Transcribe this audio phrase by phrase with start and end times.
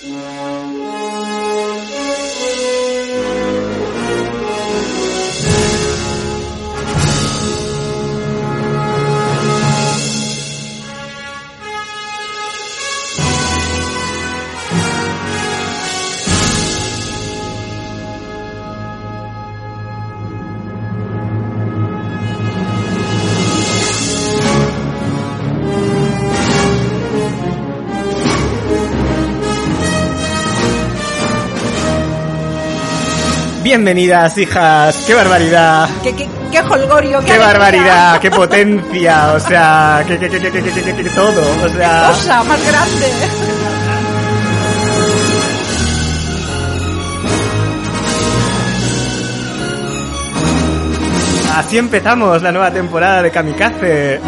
[0.00, 0.47] Yeah.
[33.68, 35.04] Bienvenidas, hijas.
[35.06, 35.90] ¡Qué barbaridad!
[36.02, 37.20] ¡Qué, qué, qué holgorio!
[37.20, 38.18] ¡Qué, barbaridad!
[38.18, 39.34] ¡Qué potencia!
[39.34, 40.16] O sea, que
[41.14, 41.42] todo.
[41.62, 43.06] O sea, ¡Cosa más grande!
[51.56, 54.20] así empezamos la nueva temporada de Kamikaze.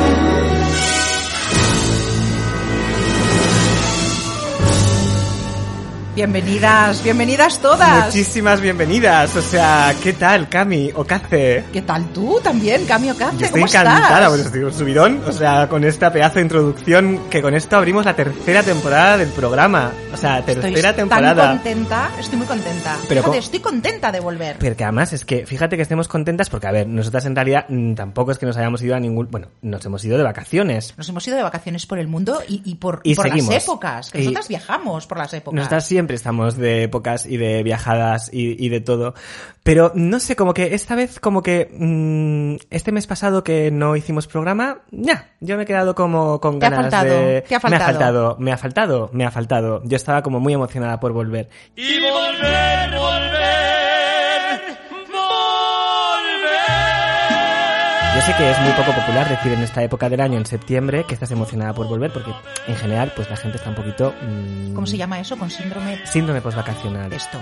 [6.25, 8.05] Bienvenidas, bienvenidas todas.
[8.05, 9.35] Muchísimas bienvenidas.
[9.37, 11.65] O sea, ¿qué tal, Cami o Kaze?
[11.73, 13.45] ¿Qué tal tú también, Cambio Yo Café?
[13.47, 14.41] estoy ¿Cómo encantada, estás?
[14.47, 18.15] estoy un subidón, o sea, con esta pedazo de introducción, que con esto abrimos la
[18.15, 19.93] tercera temporada del programa.
[20.13, 21.53] O sea, tercera Estoy temporada.
[21.53, 22.97] contenta, estoy muy contenta.
[23.09, 24.57] Pero Fíjate, estoy contenta de volver.
[24.59, 27.65] Pero que además es que, fíjate que estemos contentas porque, a ver, nosotras en realidad
[27.71, 29.29] mm, tampoco es que nos hayamos ido a ningún...
[29.31, 30.93] Bueno, nos hemos ido de vacaciones.
[30.99, 34.11] Nos hemos ido de vacaciones por el mundo y, y por, Y por las épocas.
[34.11, 35.57] Que Y- nosotras viajamos por las épocas.
[35.57, 39.15] Nosotras siempre estamos de épocas y de viajadas y, y de todo.
[39.63, 43.95] Pero no sé, como que esta vez, como que mm, este mes pasado que no
[43.95, 47.43] hicimos programa, ya, yo me he quedado como con Te ha ganas faltado, de...
[47.43, 47.85] te ha Me ha faltado.
[47.93, 49.83] faltado, me ha faltado, me ha faltado.
[49.85, 51.49] Yo estaba como muy emocionada por volver.
[51.77, 53.30] Y volver, volver,
[58.21, 61.05] Yo sé que es muy poco popular decir en esta época del año, en septiembre,
[61.05, 62.31] que estás emocionada por volver, porque
[62.67, 64.13] en general, pues la gente está un poquito...
[64.21, 65.39] mm, ¿Cómo se llama eso?
[65.39, 67.11] Con síndrome Síndrome postvacacional.
[67.15, 67.39] esto.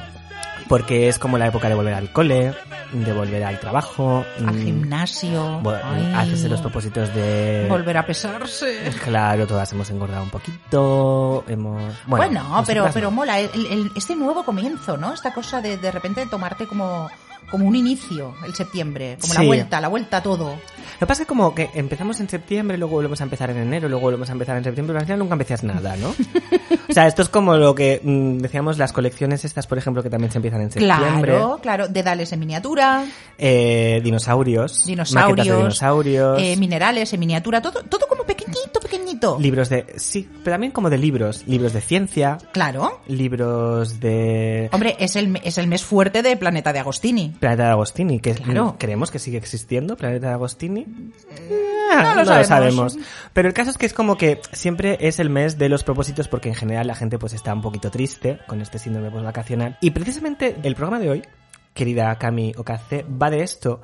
[0.69, 2.55] Porque es como la época de volver al cole,
[2.93, 4.25] de volver al trabajo.
[4.39, 5.59] Al mm, gimnasio.
[5.63, 7.67] Bueno, hacerse los propósitos de...
[7.69, 8.93] Volver a pesarse.
[9.05, 11.93] Claro, todas hemos engordado un poquito, hemos...
[12.07, 15.13] Bueno, Bueno, pero, pero mola, el- el- este nuevo comienzo, ¿no?
[15.13, 17.11] Esta cosa de de repente tomarte como,
[17.51, 19.47] como un inicio el septiembre, como la Sí.
[19.47, 20.51] vuelta, la vuelta a todo.
[20.55, 23.89] Lo que pasa es como que empezamos en septiembre, luego volvemos a empezar en enero,
[23.89, 26.09] luego volvemos a empezar en septiembre, pero al final nunca empiezas nada, ¿no?
[26.89, 30.11] o sea, esto es como lo que mm, decíamos, las colecciones estas, por ejemplo, que
[30.11, 31.33] también se empiezan en septiembre.
[31.33, 33.05] Claro, claro, dedales en miniatura,
[33.39, 34.85] Eh, dinosaurios.
[34.87, 36.43] maquetas de dinosaurios, dinosaurios.
[36.43, 39.39] eh, minerales en miniatura, todo, todo como pequeñito, pequeñito.
[39.41, 39.87] libros de...
[39.97, 41.45] Sí, pero también como de libros.
[41.47, 43.01] Libros de ciencia, claro.
[43.07, 44.69] libros de...
[44.73, 47.31] Hombre, es el, es el mes fuerte de Planeta de Agostini.
[47.41, 48.77] Planeta de Agostini, que Claro.
[48.79, 50.87] creemos que sigue existiendo, Planeta de Agostini.
[51.91, 52.97] no lo sabemos.
[53.33, 56.29] Pero el caso es que es como que siempre es el mes de los propósitos
[56.29, 59.77] porque en general la gente pues está un poquito triste con este síndrome postvacacional.
[59.81, 61.23] Y precisamente el programa de hoy,
[61.75, 63.81] querida Cami Okace, va de esto.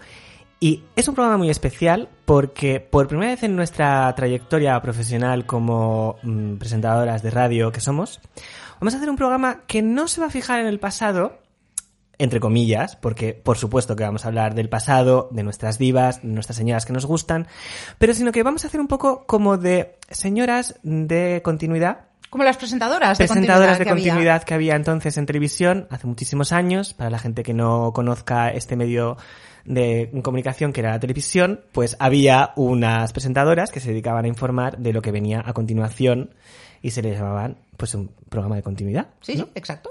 [0.64, 6.16] Y es un programa muy especial porque por primera vez en nuestra trayectoria profesional como
[6.22, 8.18] mm, presentadoras de radio que somos,
[8.80, 11.38] vamos a hacer un programa que no se va a fijar en el pasado,
[12.16, 16.28] entre comillas, porque por supuesto que vamos a hablar del pasado, de nuestras divas, de
[16.28, 17.46] nuestras señoras que nos gustan,
[17.98, 22.56] pero sino que vamos a hacer un poco como de señoras de continuidad, Como las
[22.56, 24.12] presentadoras de presentadoras de continuidad que había.
[24.14, 28.48] continuidad que había entonces en televisión hace muchísimos años, para la gente que no conozca
[28.48, 29.18] este medio
[29.64, 34.78] de comunicación que era la televisión, pues había unas presentadoras que se dedicaban a informar
[34.78, 36.30] de lo que venía a continuación
[36.82, 39.08] y se les llamaban pues un programa de continuidad.
[39.20, 39.44] Sí, ¿no?
[39.44, 39.90] sí, exacto.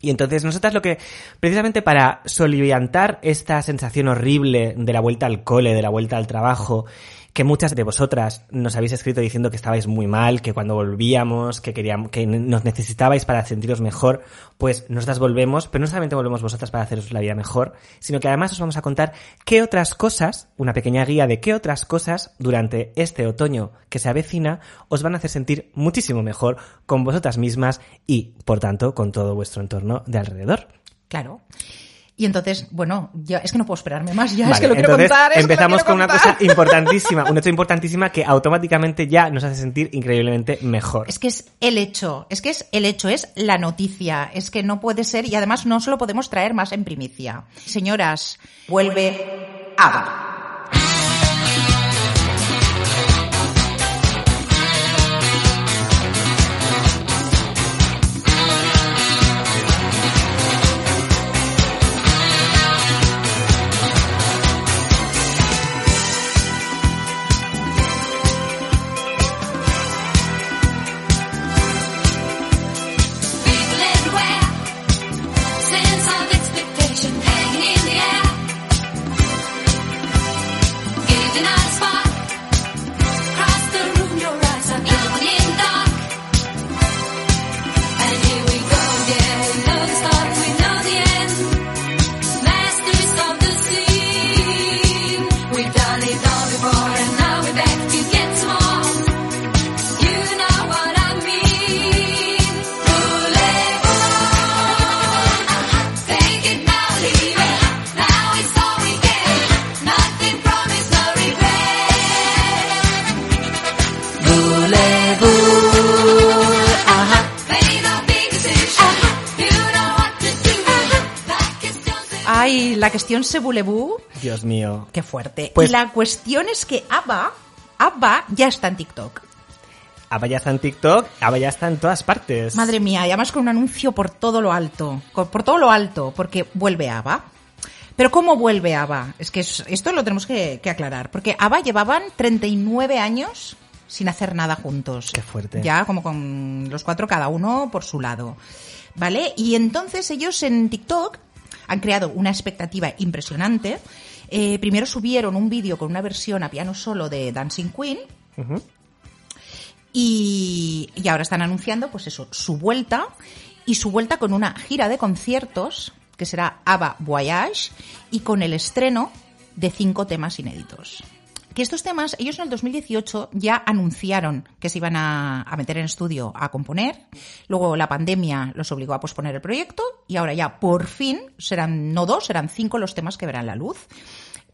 [0.00, 0.98] Y entonces nosotras lo que,
[1.38, 6.26] precisamente para soliviantar esta sensación horrible de la vuelta al cole, de la vuelta al
[6.26, 6.86] trabajo,
[7.32, 11.60] que muchas de vosotras nos habéis escrito diciendo que estabais muy mal, que cuando volvíamos,
[11.60, 14.22] que queríamos, que nos necesitabais para sentiros mejor,
[14.58, 18.28] pues nosotras volvemos, pero no solamente volvemos vosotras para haceros la vida mejor, sino que
[18.28, 19.12] además os vamos a contar
[19.44, 24.08] qué otras cosas, una pequeña guía de qué otras cosas durante este otoño que se
[24.08, 29.10] avecina os van a hacer sentir muchísimo mejor con vosotras mismas y, por tanto, con
[29.10, 30.68] todo vuestro entorno de alrededor.
[31.08, 31.40] Claro.
[32.22, 34.96] Y entonces, bueno, ya es que no puedo esperarme más, ya es que lo quiero
[34.96, 35.32] contar.
[35.32, 39.28] es que lo empezamos quiero con una cosa importantísima, un hecho importantísima que automáticamente ya
[39.28, 41.08] nos hace sentir increíblemente mejor.
[41.08, 44.62] Es que es el hecho, es que es el hecho, es la noticia, es que
[44.62, 47.42] no puede ser y además no se lo podemos traer más en primicia.
[47.56, 50.31] Señoras, vuelve ABBA.
[123.12, 124.88] Ay, la cuestión se bulebú, Dios mío.
[124.92, 125.52] qué fuerte.
[125.54, 127.32] Pues- y la cuestión es que ABBA,
[127.78, 129.20] ABBA ya está en TikTok.
[130.08, 132.54] Ava ya está en TikTok, Ava ya está en todas partes.
[132.54, 136.12] Madre mía, y además con un anuncio por todo lo alto, por todo lo alto,
[136.14, 137.24] porque vuelve ABBA.
[137.96, 139.14] Pero ¿cómo vuelve ABBA?
[139.18, 143.56] Es que es- esto lo tenemos que, que aclarar, porque ABBA llevaban 39 años
[143.88, 145.10] sin hacer nada juntos.
[145.14, 145.62] Qué fuerte.
[145.62, 148.36] Ya como con los cuatro cada uno por su lado.
[148.94, 149.32] ¿Vale?
[149.36, 151.16] Y entonces ellos en TikTok
[151.66, 153.78] han creado una expectativa impresionante.
[154.28, 157.98] Eh, primero subieron un vídeo con una versión a piano solo de Dancing Queen,
[159.92, 163.08] y ahora están anunciando, pues eso, su vuelta
[163.66, 167.72] y su vuelta con una gira de conciertos que será ABBA Voyage
[168.10, 169.12] y con el estreno
[169.56, 171.04] de cinco temas inéditos.
[171.54, 175.78] Que estos temas, ellos en el 2018 ya anunciaron que se iban a, a meter
[175.78, 176.96] en estudio a componer.
[177.48, 181.92] Luego la pandemia los obligó a posponer el proyecto y ahora ya por fin serán
[181.92, 183.86] no dos, serán cinco los temas que verán la luz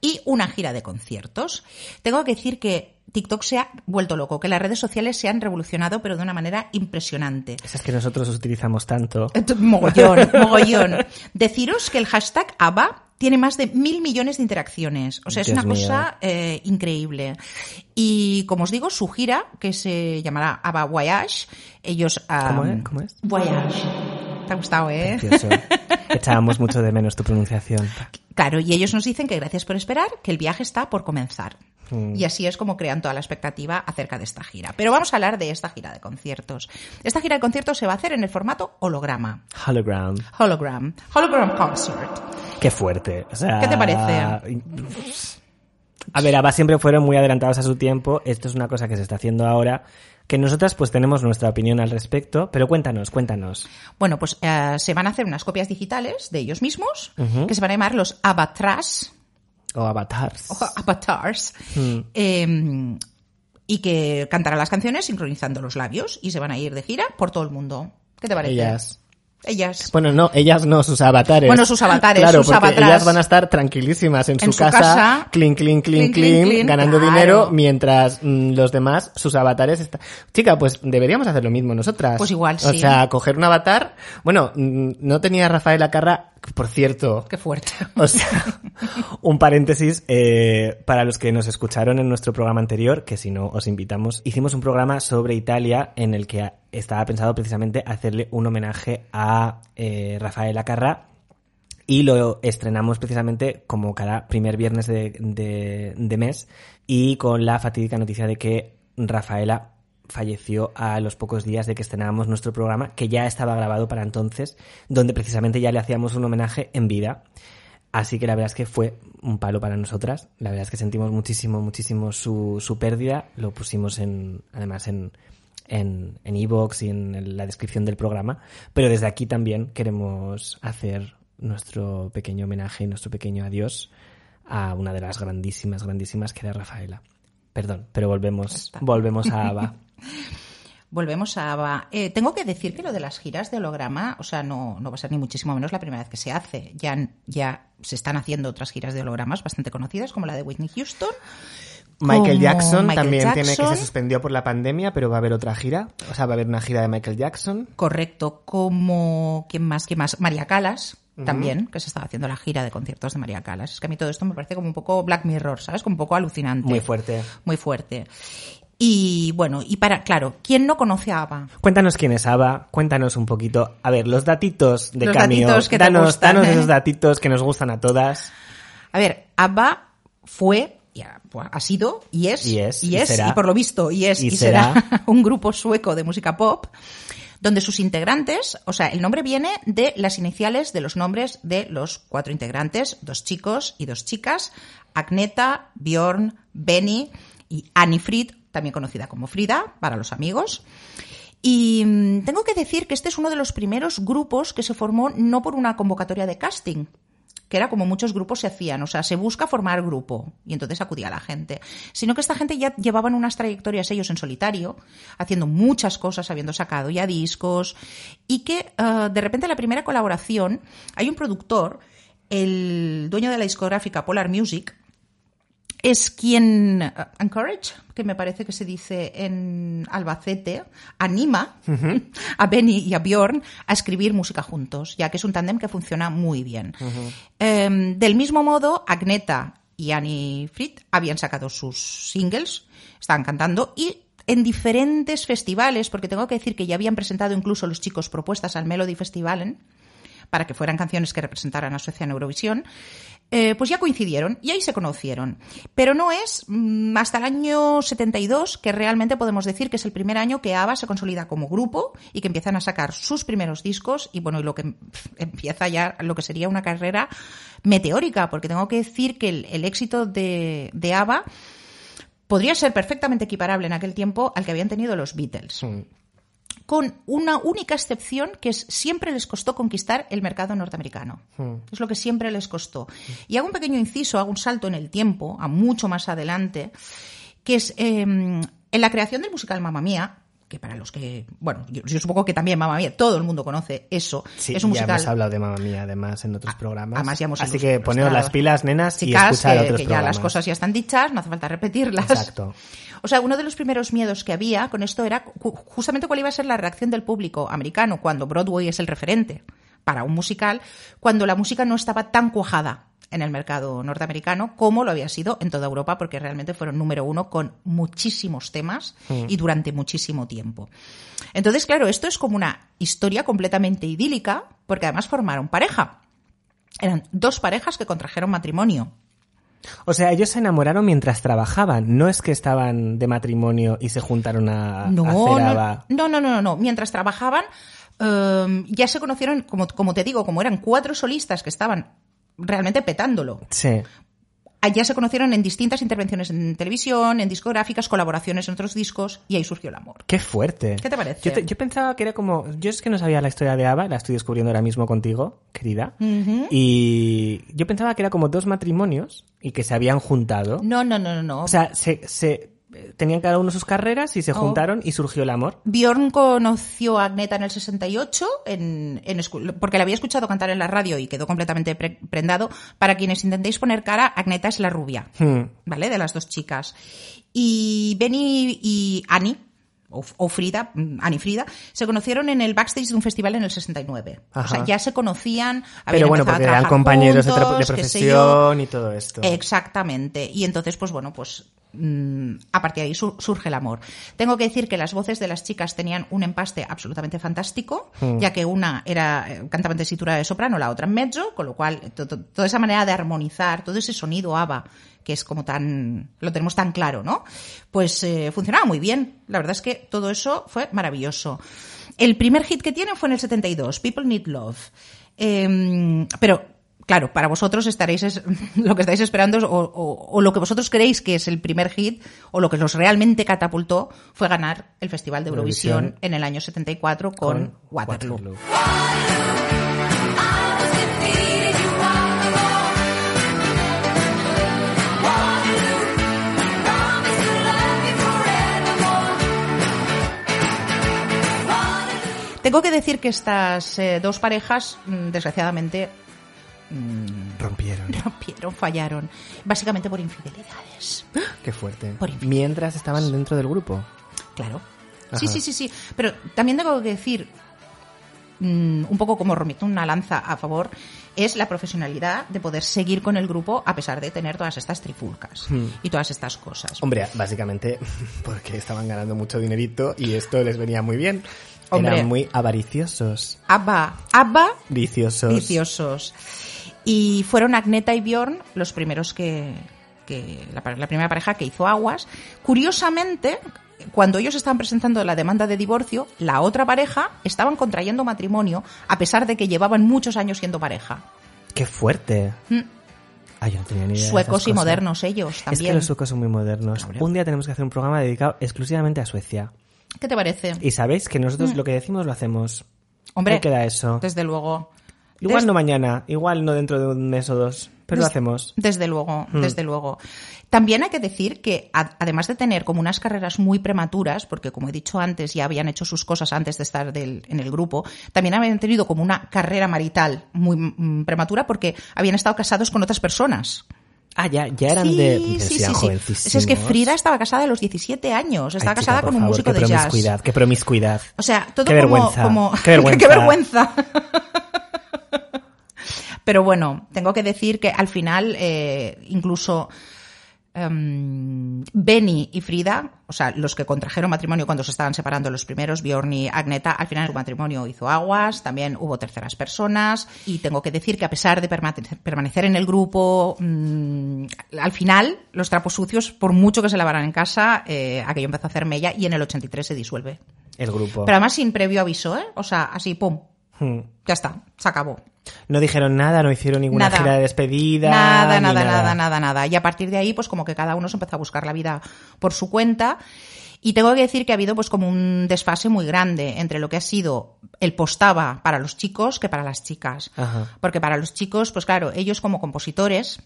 [0.00, 1.65] y una gira de conciertos.
[2.03, 5.41] Tengo que decir que TikTok se ha vuelto loco, que las redes sociales se han
[5.41, 7.56] revolucionado, pero de una manera impresionante.
[7.65, 9.29] Esas que nosotros utilizamos tanto.
[9.59, 11.06] Mogollón, mogollón.
[11.35, 15.20] Deciros que el hashtag ABBA tiene más de mil millones de interacciones.
[15.26, 15.75] O sea, es una mío.
[15.75, 17.37] cosa eh, increíble.
[17.94, 21.49] Y como os digo, su gira, que se llamará ABBA Voyage,
[21.82, 22.25] ellos...
[22.29, 22.85] ¿Cómo am, es?
[22.85, 23.17] ¿Cómo es?
[23.23, 23.82] Voyage.
[24.47, 25.17] Te ha gustado, ¿eh?
[25.19, 25.49] Precioso.
[26.09, 27.87] Echábamos mucho de menos tu pronunciación.
[28.35, 31.56] Claro, y ellos nos dicen que gracias por esperar, que el viaje está por comenzar.
[31.91, 32.14] Mm.
[32.14, 34.73] Y así es como crean toda la expectativa acerca de esta gira.
[34.76, 36.71] Pero vamos a hablar de esta gira de conciertos.
[37.03, 39.43] Esta gira de conciertos se va a hacer en el formato holograma.
[39.67, 40.14] Hologram.
[40.38, 40.94] Hologram.
[41.14, 42.48] Hologram Concert.
[42.60, 43.26] Qué fuerte.
[43.31, 43.99] O sea, ¿Qué te parece?
[46.12, 48.22] A ver, ABBA siempre fueron muy adelantados a su tiempo.
[48.25, 49.84] Esto es una cosa que se está haciendo ahora.
[50.26, 52.50] Que nosotras pues tenemos nuestra opinión al respecto.
[52.50, 53.69] Pero cuéntanos, cuéntanos.
[53.99, 57.12] Bueno, pues eh, se van a hacer unas copias digitales de ellos mismos,
[57.46, 59.12] que se van a llamar los avatars,
[59.75, 60.50] O avatars.
[60.50, 61.99] o avatars, Mm.
[62.14, 62.99] eh,
[63.66, 67.04] y que cantarán las canciones sincronizando los labios y se van a ir de gira
[67.19, 67.90] por todo el mundo.
[68.21, 68.54] ¿Qué te parece?
[68.54, 69.00] Ellas.
[69.45, 69.90] Ellas.
[69.92, 71.49] Bueno, no, ellas no, sus avatares.
[71.49, 74.59] Bueno, sus avatares, Claro, sus porque ellas van a estar tranquilísimas en, En su, su
[74.59, 77.12] casa, clean, clean, clean, clean, ganando claro.
[77.12, 80.00] dinero, mientras mm, los demás, sus avatares están...
[80.35, 82.18] Chica, pues deberíamos hacer lo mismo nosotras.
[82.18, 82.80] Pues igual, O sí.
[82.80, 83.95] sea, coger un avatar...
[84.25, 87.25] Bueno, mm, no tenía Rafael Carra, por cierto...
[87.28, 87.73] Qué fuerte.
[87.97, 88.61] O sea,
[89.23, 93.47] un paréntesis eh, para los que nos escucharon en nuestro programa anterior, que si no
[93.47, 98.46] os invitamos, hicimos un programa sobre Italia en el que estaba pensado precisamente hacerle un
[98.46, 101.06] homenaje a eh, Rafael Acarra
[101.87, 106.48] y lo estrenamos precisamente como cada primer viernes de, de- de mes
[106.87, 109.70] y con la fatídica noticia de que Rafaela
[110.08, 114.02] falleció a los pocos días de que estrenábamos nuestro programa, que ya estaba grabado para
[114.02, 114.56] entonces,
[114.88, 117.25] donde precisamente ya le hacíamos un homenaje en vida.
[117.92, 120.28] Así que la verdad es que fue un palo para nosotras.
[120.38, 123.28] La verdad es que sentimos muchísimo, muchísimo su, su pérdida.
[123.37, 125.12] Lo pusimos en, además en,
[125.68, 128.40] en, en iVoox y en la descripción del programa.
[128.72, 133.90] Pero desde aquí también queremos hacer nuestro pequeño homenaje y nuestro pequeño adiós
[134.44, 137.02] a una de las grandísimas, grandísimas que era Rafaela.
[137.52, 139.75] Perdón, pero volvemos, volvemos a Ava.
[140.90, 141.88] Volvemos a ABBA.
[141.90, 144.90] Eh, tengo que decir que lo de las giras de holograma, o sea, no, no
[144.90, 146.72] va a ser ni muchísimo menos la primera vez que se hace.
[146.76, 150.68] Ya, ya se están haciendo otras giras de hologramas bastante conocidas, como la de Whitney
[150.68, 151.10] Houston.
[152.00, 155.33] Michael Jackson Michael también tiene que se suspendió por la pandemia, pero va a haber
[155.33, 155.88] otra gira.
[156.11, 157.69] O sea, va a haber una gira de Michael Jackson.
[157.76, 159.87] Correcto, como ¿quién más?
[159.87, 160.21] ¿Quién más?
[160.21, 163.73] María Calas también, que se estaba haciendo la gira de conciertos de María Calas.
[163.73, 165.83] Es que a mí todo esto me parece como un poco Black Mirror, ¿sabes?
[165.83, 166.69] Como un poco alucinante.
[166.69, 167.23] Muy fuerte.
[167.45, 168.07] Muy fuerte.
[168.78, 171.49] Y bueno, y para, claro, ¿quién no conoce a ABBA?
[171.61, 173.75] Cuéntanos quién es Ava, cuéntanos un poquito.
[173.83, 175.49] A ver, los datitos de Los Cameo.
[175.49, 176.52] datitos que te danos, gustan, danos ¿eh?
[176.52, 178.33] esos datitos que nos gustan a todas.
[178.93, 179.88] A ver, ABBA
[180.25, 183.28] fue, y ha, pues, ha sido, y es, Y es, y es, será.
[183.28, 185.02] y por lo visto, y es, Y será, será.
[185.07, 186.67] un grupo sueco de música pop,
[187.40, 191.67] donde sus integrantes, o sea, el nombre viene de las iniciales de los nombres de
[191.71, 194.52] los cuatro integrantes, dos chicos y dos chicas,
[194.93, 197.12] Agneta, Bjorn, Benny
[197.49, 200.62] y Anifrid, también conocida como Frida, para los amigos.
[201.43, 204.75] Y mm, tengo que decir que este es uno de los primeros grupos que se
[204.75, 206.87] formó no por una convocatoria de casting,
[207.49, 210.81] que era como muchos grupos se hacían, o sea, se busca formar grupo y entonces
[210.81, 211.61] acudía la gente,
[211.93, 214.76] sino que esta gente ya llevaban unas trayectorias ellos en solitario,
[215.17, 217.76] haciendo muchas cosas, habiendo sacado ya discos
[218.26, 220.61] y que eh, de repente la primera colaboración,
[220.95, 221.81] hay un productor,
[222.31, 224.77] el dueño de la discográfica Polar Music,
[225.82, 230.64] es quien, uh, encourage, que me parece que se dice en Albacete,
[230.99, 231.56] anima
[232.38, 235.68] a Benny y a Bjorn a escribir música juntos, ya que es un tándem que
[235.68, 236.75] funciona muy bien.
[237.38, 242.66] Em, del mismo modo, Agneta y Annie Fried habían sacado sus singles,
[243.00, 247.66] estaban cantando y en diferentes festivales, porque tengo que decir que ya habían presentado incluso
[247.66, 249.58] los chicos propuestas al Melody Festivalen,
[250.30, 252.64] para que fueran canciones que representaran a Suecia en Eurovisión,
[253.30, 255.38] eh, pues ya coincidieron y ahí se conocieron.
[255.75, 259.92] Pero no es mm, hasta el año 72 que realmente podemos decir que es el
[259.92, 263.62] primer año que ABBA se consolida como grupo y que empiezan a sacar sus primeros
[263.62, 264.75] discos y bueno, y lo que
[265.16, 267.08] empieza ya lo que sería una carrera
[267.62, 271.25] meteórica, porque tengo que decir que el, el éxito de, de ABBA
[272.28, 275.62] podría ser perfectamente equiparable en aquel tiempo al que habían tenido los Beatles
[276.67, 281.21] con una única excepción que es siempre les costó conquistar el mercado norteamericano.
[281.73, 282.87] Es lo que siempre les costó.
[283.26, 286.71] Y hago un pequeño inciso, hago un salto en el tiempo, a mucho más adelante,
[287.43, 290.17] que es eh, en la creación del musical Mamma Mía,
[290.49, 293.45] que para los que, bueno, yo, yo supongo que también Mamma Mía, todo el mundo
[293.45, 294.25] conoce eso.
[294.37, 294.97] Sí, es un ya musical.
[294.97, 296.99] hemos hablado de Mamma Mía, además, en otros programas.
[296.99, 299.88] Además, ya hemos Así que poneos las pilas, nenas, y escuchar que, otros que ya
[299.88, 300.17] programas.
[300.17, 302.11] las cosas ya están dichas, no hace falta repetirlas.
[302.11, 302.55] Exacto.
[303.02, 305.25] O sea, uno de los primeros miedos que había con esto era
[305.67, 309.45] justamente cuál iba a ser la reacción del público americano cuando Broadway es el referente
[309.85, 310.61] para un musical,
[311.00, 315.38] cuando la música no estaba tan cuajada en el mercado norteamericano como lo había sido
[315.41, 320.69] en toda Europa, porque realmente fueron número uno con muchísimos temas y durante muchísimo tiempo.
[321.33, 326.00] Entonces, claro, esto es como una historia completamente idílica, porque además formaron pareja.
[326.81, 328.93] Eran dos parejas que contrajeron matrimonio.
[329.85, 331.97] O sea, ellos se enamoraron mientras trabajaban.
[331.99, 334.87] No es que estaban de matrimonio y se juntaron a,
[335.88, 336.57] No, no, no, no, no.
[336.57, 337.45] Mientras trabajaban,
[337.99, 341.93] em, ya se conocieron, como, como te digo, como eran cuatro solistas que estaban
[342.38, 343.40] realmente petándolo.
[343.50, 343.83] Sí.
[344.61, 349.37] Allá se conocieron en distintas intervenciones en televisión, en discográficas, colaboraciones en otros discos y
[349.37, 349.99] ahí surgió el amor.
[350.07, 350.75] Qué fuerte.
[350.83, 351.21] ¿Qué te parece?
[351.28, 352.45] Yo, te- yo pensaba que era como...
[352.59, 355.38] Yo es que no sabía la historia de ABBA, la estoy descubriendo ahora mismo contigo,
[355.52, 355.95] querida.
[356.50, 360.61] Y yo pensaba que era como dos matrimonios y que se habían juntado.
[360.62, 361.45] No, no, no, no, no.
[361.45, 362.50] O sea, se, se
[362.96, 364.34] tenían cada uno sus carreras y se Oh.
[364.34, 365.60] juntaron y surgió el amor.
[365.64, 369.20] Bjorn conoció a Agneta en el 68, en, en
[369.58, 372.50] porque la había escuchado cantar en la radio y quedó completamente pre- prendado.
[372.78, 375.42] Para quienes intentéis poner cara, Agneta es la rubia, Hmm.
[375.64, 375.88] ¿vale?
[375.90, 376.75] De las dos chicas.
[377.32, 379.37] Y Benny y Annie,
[379.90, 383.44] o, o Frida, mm, Annie Frida, se conocieron en el backstage de un festival en
[383.44, 384.20] el 69.
[384.34, 384.64] O sea, Ajá.
[384.66, 387.75] ya se conocían, habían Pero bueno, porque eran compañeros de, de juntos, yo.
[387.75, 389.22] profesión y todo esto.
[389.22, 390.30] Exactamente.
[390.30, 391.44] Y entonces, pues bueno, pues
[392.52, 393.80] a partir de ahí su- surge el amor.
[394.16, 398.32] Tengo que decir que las voces de las chicas tenían un empaste absolutamente fantástico, ya
[398.32, 401.54] que una era eh, cantaba en tesitura de soprano, la otra en mezzo, con lo
[401.54, 404.64] cual to- to- toda esa manera de armonizar, todo ese sonido ABBA,
[405.04, 407.25] que es como tan, lo tenemos tan claro, ¿no?
[407.70, 409.20] Pues eh, funcionaba muy bien.
[409.28, 411.40] La verdad es que todo eso fue maravilloso.
[411.97, 414.58] El primer hit que tienen fue en el 72, People Need Love.
[415.16, 416.42] Em, pero
[416.88, 418.23] claro, para vosotros estaréis es-
[418.57, 421.40] lo que estáis esperando es- o, o- o lo que vosotros creéis que es el
[421.40, 422.02] primer hit
[422.33, 425.99] o lo que los realmente catapultó fue ganar el Festival de Eurovisión, Eurovisión.
[426.02, 428.35] en el año 74 con, Waterloo.
[442.42, 444.78] Tengo que decir que estas eh, dos parejas,
[446.70, 447.92] mm, Rompieron.
[448.04, 449.08] rompieron, fallaron,
[449.44, 451.04] básicamente por infidelidades.
[451.42, 451.92] Qué fuerte.
[451.98, 452.10] Por.
[452.25, 453.84] Mientras estaban dentro del grupo.
[454.34, 454.60] Claro.
[455.08, 455.18] Ajá.
[455.18, 455.70] Sí, sí, sí, sí.
[455.96, 457.28] Pero también tengo que decir,
[458.40, 460.70] mm, un poco como romito una lanza a favor,
[461.16, 464.80] es la profesionalidad de poder seguir con el grupo a pesar de tener todas estas
[464.80, 465.66] trifulcas Hmm.
[465.82, 466.80] y todas estas cosas.
[466.82, 467.78] Hombre, básicamente
[468.25, 471.25] porque estaban ganando mucho dinerito y esto les venía muy bien.
[471.70, 471.94] Hombre.
[471.96, 473.38] Eran muy avariciosos.
[473.48, 475.34] Abba, Abba, Viciosos.
[475.34, 476.14] viciosos.
[476.88, 479.52] Y fueron Agneta y Bjorn los primeros que,
[480.07, 482.09] que la, primera pareja que hizo aguas.
[482.42, 483.38] Curiosamente,
[483.92, 488.97] cuando ellos estaban presentando la demanda de divorcio, la otra pareja estaban contrayendo matrimonio a
[488.97, 491.00] pesar de que llevaban muchos años siendo pareja.
[491.54, 492.33] Qué fuerte.
[492.49, 492.61] Mm.
[493.40, 494.04] Ay, yo no tenía ni idea.
[494.04, 495.73] de Suecos y modernos ellos Es también.
[495.73, 496.88] que los suecos son muy modernos.
[496.99, 499.52] Un día tenemos que hacer un programa dedicado exclusivamente a Suecia.
[500.00, 500.52] ¿Qué te parece?
[500.62, 502.64] Y sabéis que nosotros lo que decimos lo hacemos.
[502.64, 503.11] Mm.
[503.14, 503.99] Hombre, ¿Qué queda eso?
[504.00, 504.71] desde luego.
[505.20, 508.54] Igual no mañana, igual no dentro de un mes o dos, pero lo hacemos.
[508.56, 509.40] Desde luego, Mm.
[509.40, 509.98] desde luego.
[510.50, 514.50] También hay que decir que, a- además de tener como unas carreras muy prematuras, porque
[514.52, 517.50] como he dicho antes, ya habían hecho sus cosas antes de estar del- en el
[517.50, 522.70] grupo, también habían tenido como una carrera marital muy mm, prematura porque habían estado casados
[522.70, 523.64] con otras personas.
[524.16, 525.20] Ah, ya, ya eran sí, de...
[525.20, 526.38] pero sí, sí sí.
[526.38, 529.20] Es que Frida estaba casada a los 17 años, estaba Ay, chica, casada con un
[529.20, 529.80] favor, músico qué de jazz.
[529.82, 531.00] promiscuidad, qué promiscuidad.
[531.16, 532.98] O sea, todo Qué como, vergüenza, como- qué vergüenza.
[533.06, 533.72] qué vergüenza.
[536.28, 539.70] Pero bueno, tengo que decir que al final, eh, incluso
[540.52, 545.47] em, Benny y Frida, o sea, los que contrajeron matrimonio cuando se estaban separando los
[545.47, 550.37] primeros, Bjorn y Agneta, al final su matrimonio hizo aguas, también hubo terceras personas, y
[550.40, 554.26] tengo que decir que a pesar de permane- permanecer en el grupo, mm,
[554.61, 558.49] al final, los trapos sucios, por mucho que se lavaran en casa, eh, aquello empezó
[558.49, 560.18] a hacer mella y en el 83 se disuelve.
[560.58, 561.06] El grupo.
[561.06, 562.26] Pero además sin previo aviso, ¿eh?
[562.35, 563.18] O sea, así, pum,
[563.59, 563.81] Hmm.
[564.07, 565.00] ya está, se acabó.
[565.49, 566.99] No dijeron nada, no hicieron ninguna Nada.
[566.99, 567.91] gira de despedida.
[567.91, 569.47] Nada, ni nada, nada, nada, nada.
[569.47, 571.53] Y a partir de ahí, pues como que cada uno se empezó a buscar la
[571.53, 571.83] vida
[572.19, 572.99] por su cuenta.
[573.61, 576.69] Y tengo que decir que ha habido pues como un desfase muy grande entre lo
[576.69, 580.12] que ha sido el postaba para los chicos que para las chicas.
[580.16, 580.47] Ajá.
[580.61, 583.21] Porque para los chicos, pues claro, ellos como compositores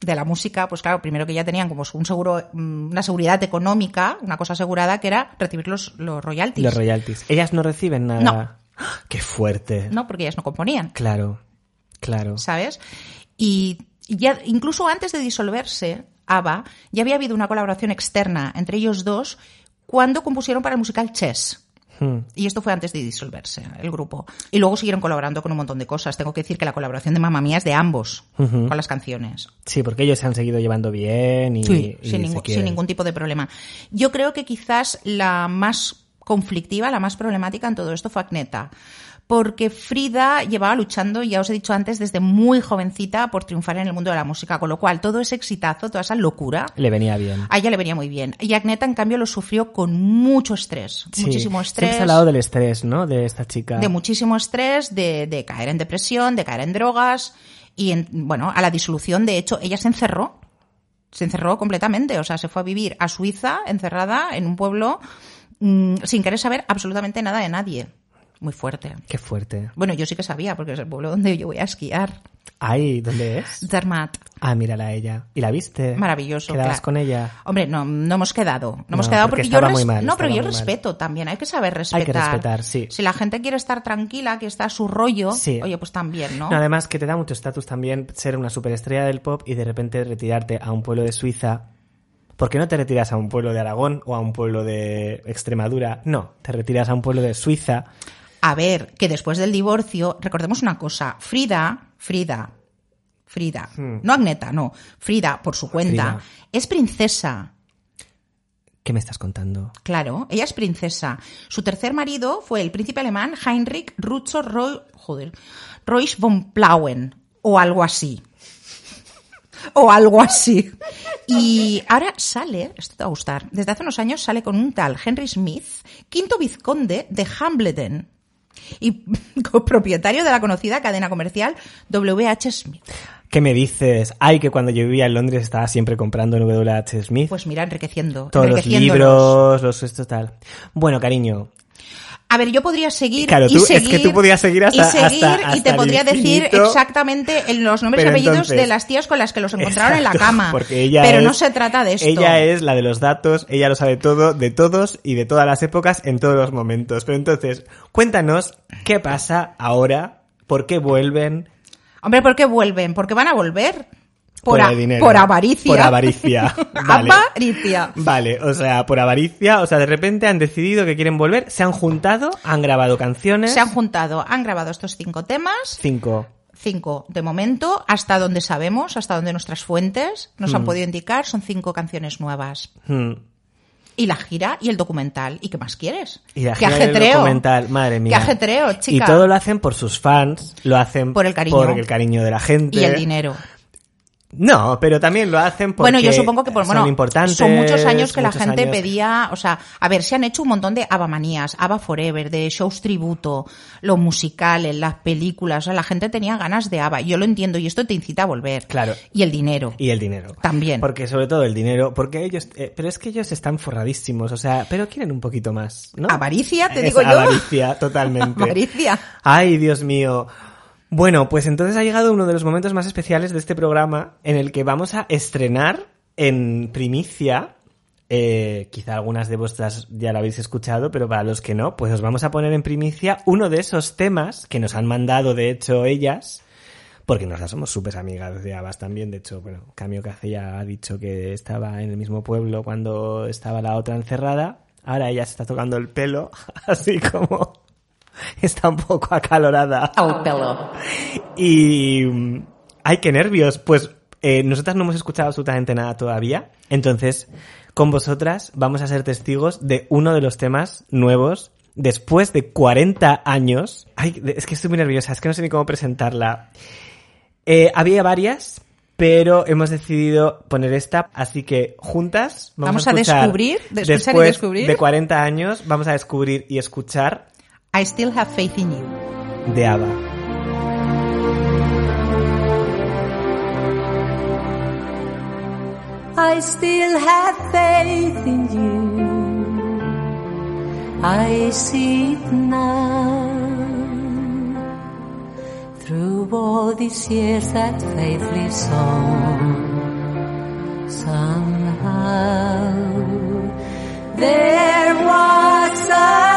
[0.00, 3.42] de la música, pues claro, primero que ya tenían como un seguro, mm, una seguridad
[3.42, 6.64] económica, una cosa asegurada que era recibir los, los royalties.
[6.64, 7.24] Los royalties.
[7.28, 8.20] Ellas no reciben nada.
[8.20, 8.48] No.
[8.78, 9.00] ¡Ah!
[9.08, 9.88] Qué fuerte.
[9.90, 10.90] No, porque ellas no componían.
[10.90, 11.40] Claro,
[12.00, 12.38] claro.
[12.38, 12.80] ¿sabes?
[13.36, 19.04] Y ya, incluso antes de disolverse, ABBA, ya había habido una colaboración externa entre ellos
[19.04, 19.38] dos
[19.86, 21.64] cuando compusieron para el musical Chess.
[22.00, 22.18] Hmm.
[22.34, 24.24] Y esto fue antes de disolverse el grupo.
[24.50, 26.16] Y luego siguieron colaborando con un montón de cosas.
[26.16, 29.48] Tengo que decir que la colaboración de Mamma Mía es de ambos con las canciones.
[29.66, 32.86] Sí, porque ellos se han seguido llevando bien y, Sí, y sin, ningún, sin ningún
[32.86, 33.48] tipo de problema.
[33.90, 38.70] Yo creo que quizás la más conflictiva, la más problemática en todo esto fue Agneta.
[39.26, 43.86] Porque Frida llevaba luchando, ya os he dicho antes, desde muy jovencita por triunfar en
[43.86, 46.88] el mundo de la música, con lo cual todo ese exitazo, toda esa locura, Le
[46.90, 47.46] venía bien.
[47.50, 48.34] a ella le venía muy bien.
[48.40, 51.24] Y Agneta, en cambio, lo sufrió con mucho estrés, Sí.
[51.26, 52.00] muchísimo Siempre estrés.
[52.00, 53.06] ha hablado del estrés, ¿no?
[53.06, 53.78] De esta chica.
[53.78, 57.34] de muchísimo estrés, de, de caer en depresión, de caer en drogas
[57.76, 59.26] y, en- bueno, a la disolución.
[59.26, 60.40] De hecho, ella se encerró,
[61.12, 65.00] se encerró completamente, o sea, se fue a vivir a Suiza, encerrada en un pueblo,
[65.60, 67.86] mm, sin querer saber absolutamente nada de nadie.
[68.40, 68.94] Muy fuerte.
[69.08, 69.70] Qué fuerte.
[69.74, 72.22] Bueno, yo sí que sabía, porque es el pueblo donde yo voy a esquiar.
[72.60, 73.60] Ay, ¿dónde es?
[73.68, 74.16] Zermatt.
[74.40, 75.26] Ah, mírala a ella.
[75.34, 75.96] ¿Y la viste?
[75.96, 76.52] Maravilloso.
[76.52, 76.82] ¿Quedabas claro.
[76.82, 77.30] con ella?
[77.44, 78.84] Hombre, no, no hemos quedado.
[78.88, 80.46] No, hemos quedado porque porque, yo muy mal, No, pero yo mal.
[80.46, 81.28] respeto también.
[81.28, 82.00] Hay que saber respetar.
[82.00, 82.86] Hay que respetar, sí.
[82.90, 85.60] Si la gente quiere estar tranquila, que está a su rollo, Sí.
[85.62, 86.50] oye, pues también, ¿no?
[86.50, 89.64] No, además que te da mucho estatus también ser una superestrella del pop y de
[89.64, 91.70] repente retirarte a un pueblo de Suiza.
[92.38, 95.24] ¿Por qué no te retiras a un pueblo de Aragón o a un pueblo de
[95.26, 96.02] Extremadura?
[96.04, 97.86] No, te retiras a un pueblo de Suiza.
[98.40, 102.52] A ver, que después del divorcio, recordemos una cosa, Frida, Frida,
[103.26, 103.98] Frida, Hmm.
[104.04, 106.20] no Agneta, no, Frida, por su cuenta, Frida.
[106.52, 107.54] es princesa.
[108.84, 109.72] ¿Qué me estás contando?
[109.82, 111.18] Claro, ella es princesa.
[111.48, 115.32] Su tercer marido fue el príncipe alemán Heinrich Rutzo Roy, joder,
[116.18, 118.22] von Plauen, o algo así.
[119.74, 120.70] O algo así.
[121.26, 124.72] Y ahora sale, esto te va a gustar, desde hace unos años sale con un
[124.72, 125.66] tal Henry Smith,
[126.08, 128.08] quinto vizconde de Hambledon
[128.80, 129.04] y
[129.50, 131.54] copropietario de la conocida cadena comercial
[131.90, 132.82] WH Smith.
[133.30, 134.14] ¿Qué me dices?
[134.20, 137.28] Ay, que cuando yo vivía en Londres estaba siempre comprando en WH Smith.
[137.28, 138.30] Pues mira, enriqueciendo.
[138.32, 140.32] Todos los libros, los esto tal.
[140.72, 141.48] Bueno, cariño,
[142.30, 144.82] A ver, yo podría seguir Claro, y tú- es seguir que tú podías seguir hasta-
[144.82, 148.66] y seguir hasta- y te podría decir exactamente en los nombres y apellidos entonces- de
[148.66, 150.48] las tías con las que los encontraron en la cama.
[150.52, 152.06] Porque ella Pero es- no se trata de esto.
[152.06, 155.46] Ella es la de los datos, ella lo sabe todo, de todos y de todas
[155.46, 157.06] las épocas, en todos los momentos.
[157.06, 161.48] Pero entonces, cuéntanos qué pasa ahora, por qué vuelven,
[162.00, 162.94] Hombre, ¿por qué vuelven?
[162.94, 163.86] Porque van a volver.
[164.42, 165.04] Por, el dinero.
[165.04, 165.70] por avaricia.
[165.72, 166.54] Por avaricia.
[166.86, 167.10] Vale.
[167.10, 167.92] avaricia.
[167.96, 171.62] Vale, o sea, por avaricia, o sea, de repente han decidido que quieren volver, se
[171.62, 173.52] han juntado, han grabado canciones.
[173.52, 176.26] Se han juntado, han grabado estos cinco temas, Cinco.
[176.54, 180.56] cinco de momento, hasta donde sabemos, hasta donde nuestras fuentes nos Hmm.
[180.56, 182.70] han podido indicar, son cinco canciones nuevas.
[182.86, 183.12] Hmm.
[183.96, 185.38] Y la gira y el documental.
[185.40, 186.20] ¿Y qué más quieres?
[186.36, 187.14] Y la ¡Qué gira ajetreo!
[187.18, 188.16] documental, madre mía.
[188.16, 189.04] ¡Qué ajetreo, chica!
[189.04, 191.56] Y todo lo hacen por sus fans, lo hacen Por el cariño.
[191.56, 192.78] por el cariño de la gente.
[192.78, 193.34] Y el dinero.
[194.30, 197.36] No, pero también lo hacen porque Bueno, yo supongo que por, son bueno, importantes.
[197.36, 198.76] son muchos años que la gente años.
[198.76, 202.48] pedía, o sea, a ver, se han hecho un montón de Abamanías, Ava Forever, de
[202.50, 203.46] shows tributo,
[203.80, 207.58] lo musicales, las películas, o sea, la gente tenía ganas de Ava, yo lo entiendo
[207.58, 208.66] y esto te incita a volver.
[208.66, 208.94] Claro.
[209.14, 209.72] Y el dinero.
[209.78, 210.34] Y el dinero.
[210.42, 210.80] También.
[210.80, 214.36] Porque sobre todo el dinero, porque ellos, eh, pero es que ellos están forradísimos, o
[214.36, 216.08] sea, pero quieren un poquito más, ¿no?
[216.10, 217.08] Avaricia, te Es digo yo.
[217.08, 218.42] Avaricia, totalmente.
[218.42, 218.98] Avaricia.
[219.22, 220.26] Ay, Dios mío.
[220.90, 224.36] Bueno, pues entonces ha llegado uno de los momentos más especiales de este programa en
[224.36, 227.56] el que vamos a estrenar en primicia.
[228.10, 231.92] eh, quizá algunas de vuestras ya lo habéis escuchado, pero para los que no, pues
[231.92, 235.50] os vamos a poner en primicia uno de esos temas que nos han mandado, de
[235.50, 236.42] hecho, ellas,
[237.04, 239.10] porque nosotras somos súper amigas de Abbas también.
[239.10, 243.26] De hecho, bueno, Camio Cace ya ha dicho que estaba en el mismo pueblo cuando
[243.26, 244.60] estaba la otra encerrada.
[244.84, 246.30] Ahora ella se está tocando el pelo,
[246.66, 247.67] así como
[248.42, 249.92] está un poco acalorada.
[249.96, 250.70] Al pelo.
[251.36, 252.04] Y...
[252.84, 253.58] ¡Ay, qué nervios!
[253.58, 253.90] Pues
[254.22, 256.50] eh, nosotras no hemos escuchado absolutamente nada todavía.
[256.70, 257.28] Entonces,
[257.74, 263.22] con vosotras vamos a ser testigos de uno de los temas nuevos después de 40
[263.24, 263.86] años.
[263.96, 266.50] Ay, es que estoy muy nerviosa, es que no sé ni cómo presentarla.
[267.46, 268.60] Eh, había varias,
[268.96, 273.92] pero hemos decidido poner esta, así que juntas vamos, Vamos a descubrir, de escuchar y
[273.92, 274.66] después descubrir.
[274.66, 277.28] de 40 años, vamos a descubrir y escuchar
[277.74, 279.54] I still have faith in you.
[279.54, 280.08] de ABBA.
[286.16, 288.98] I still have faith in you.
[291.02, 293.28] I see it now.
[295.80, 299.70] Through all these years that faith lives on.
[300.90, 302.72] Somehow
[304.16, 306.27] there was a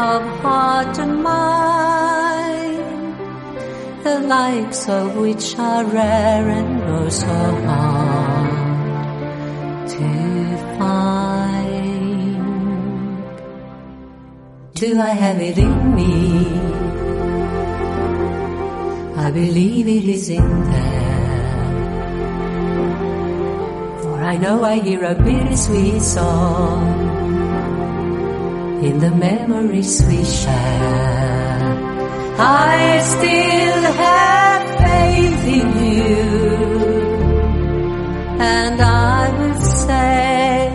[0.00, 2.40] of heart and mind
[4.02, 7.26] the likes of which are rare and oh so
[7.66, 8.50] hard
[9.88, 10.08] to
[10.78, 11.20] find.
[14.74, 16.46] Do I have it in me?
[19.16, 21.70] I believe it is in there.
[24.02, 27.09] For I know I hear a bittersweet song
[28.82, 31.60] in the memories we share.
[32.38, 36.24] I still have faith in you,
[38.40, 40.70] and I will say,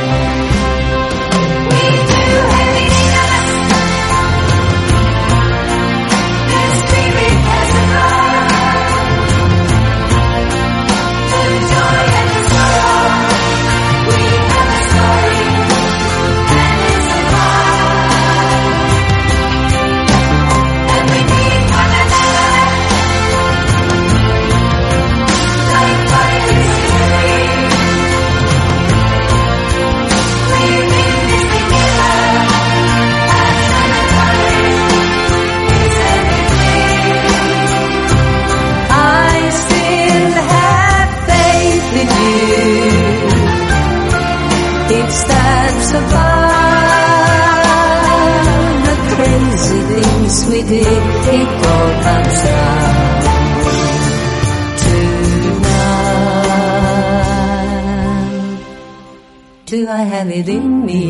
[59.91, 61.03] I have it in me?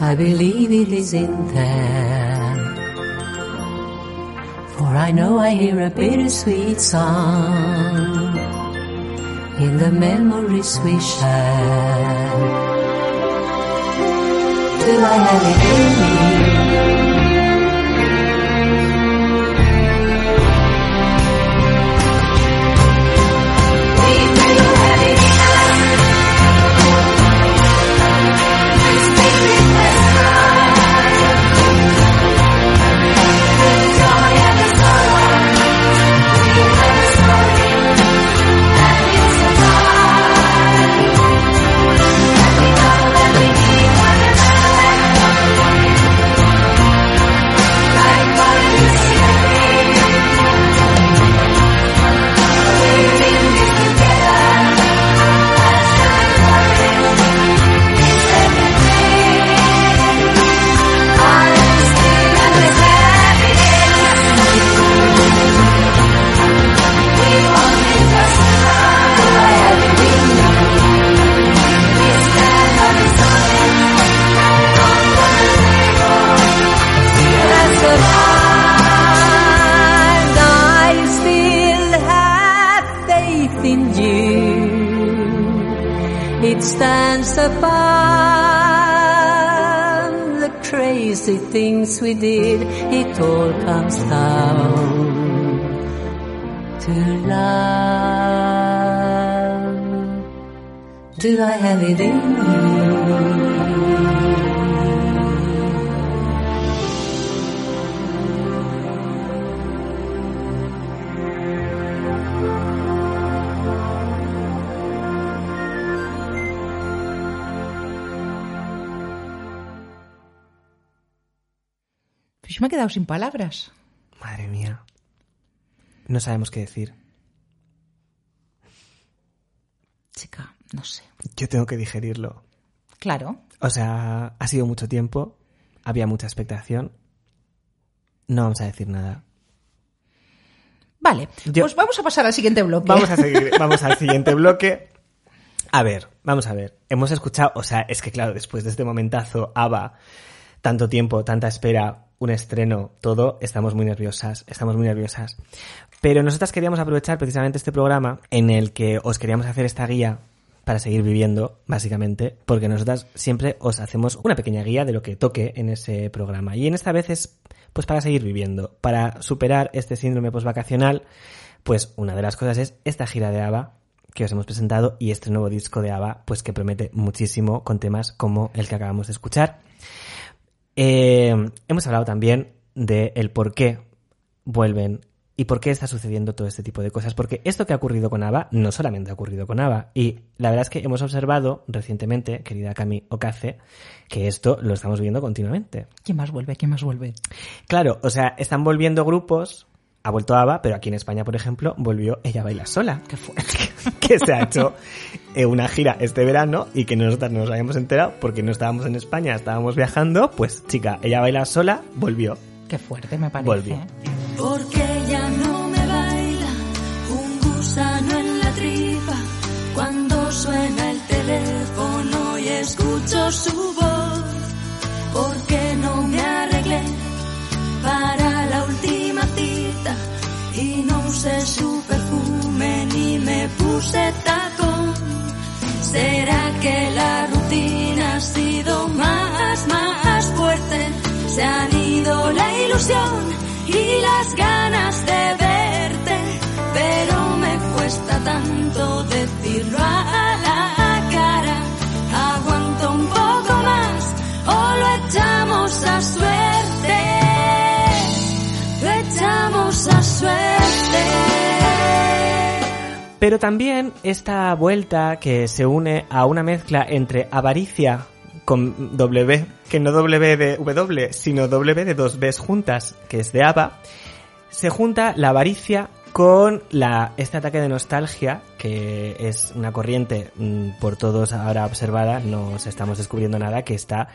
[0.00, 2.56] I believe it is in there.
[4.78, 8.34] For I know I hear a bittersweet song
[9.60, 12.30] in the memories we share.
[14.86, 16.33] Do I have it in me?
[90.40, 92.62] The crazy things we did.
[92.92, 94.74] It all comes down
[96.80, 96.92] to
[97.28, 97.44] love.
[101.18, 102.93] Do I have it in me?
[122.74, 123.70] Quedado sin palabras.
[124.20, 124.82] Madre mía.
[126.08, 126.94] No sabemos qué decir.
[130.14, 131.02] Chica, no sé.
[131.36, 132.42] Yo tengo que digerirlo.
[132.98, 133.40] Claro.
[133.60, 135.36] O sea, ha sido mucho tiempo,
[135.84, 136.92] había mucha expectación.
[138.28, 139.22] No vamos a decir nada.
[141.00, 142.88] Vale, Yo- pues vamos a pasar al siguiente bloque.
[142.88, 144.88] Vamos a seguir, vamos al siguiente bloque.
[145.70, 146.78] A ver, vamos a ver.
[146.88, 149.94] Hemos escuchado, o sea, es que claro, después de este momentazo, ABBA,
[150.60, 155.36] tanto tiempo, tanta espera, un estreno, todo, estamos muy nerviosas, estamos muy nerviosas.
[156.00, 160.20] Pero nosotras queríamos aprovechar precisamente este programa en el que os queríamos hacer esta guía
[160.64, 165.16] para seguir viviendo, básicamente, porque nosotras siempre os hacemos una pequeña guía de lo que
[165.16, 166.56] toque en ese programa.
[166.56, 167.36] Y en esta vez es,
[167.74, 171.02] pues, para seguir viviendo, para superar este síndrome postvacacional,
[171.62, 173.74] pues una de las cosas es esta gira de ABBA
[174.14, 177.80] que os hemos presentado y este nuevo disco de ABBA, pues que promete muchísimo con
[177.80, 179.58] temas como el que acabamos de escuchar.
[180.76, 183.78] Eh, hemos hablado también de el por qué
[184.44, 185.00] vuelven
[185.36, 187.14] y por qué está sucediendo todo este tipo de cosas.
[187.14, 189.90] Porque esto que ha ocurrido con ABBA no solamente ha ocurrido con ABBA.
[189.94, 193.58] Y la verdad es que hemos observado recientemente, querida Cami Okace,
[194.08, 195.86] que esto lo estamos viendo continuamente.
[196.02, 196.56] ¿Quién más vuelve?
[196.56, 197.14] ¿Quién más vuelve?
[197.66, 199.66] Claro, o sea, están volviendo grupos,
[200.06, 203.00] ha vuelto ABBA, pero aquí en España, por ejemplo, volvió Ella Baila Sola.
[203.08, 203.56] Qué fuerte.
[204.00, 204.74] que se ha hecho
[205.34, 208.84] eh, una gira este verano y que nosotras no nos habíamos enterado porque no estábamos
[208.84, 212.36] en España, estábamos viajando, pues chica, ella baila sola, volvió.
[212.68, 213.48] Qué fuerte me parece.
[213.48, 213.78] Volvió.
[214.36, 216.50] Porque ya no me baila
[217.10, 219.16] un gusano en la tripa
[219.74, 224.24] cuando suena el teléfono y escucho su voz.
[225.14, 226.82] Porque no me arreglé
[227.82, 228.23] para
[231.24, 234.94] usé su perfume ni me puse tacón.
[235.80, 240.88] ¿Será que la rutina ha sido más, más fuerte?
[241.28, 243.20] Se han ido la ilusión
[243.66, 246.18] y las ganas de verte,
[246.74, 251.58] pero me cuesta tanto decirlo a la cara.
[252.34, 254.00] Aguanto un poco más
[254.46, 256.73] o lo echamos a suerte,
[263.24, 268.04] Pero también esta vuelta que se une a una mezcla entre avaricia
[268.44, 273.32] con W, que no W de W, sino W de dos Bs juntas, que es
[273.32, 273.80] de ABBA,
[274.50, 280.78] se junta la avaricia con la, este ataque de nostalgia, que es una corriente mm,
[280.78, 284.08] por todos ahora observada, no os estamos descubriendo nada, que está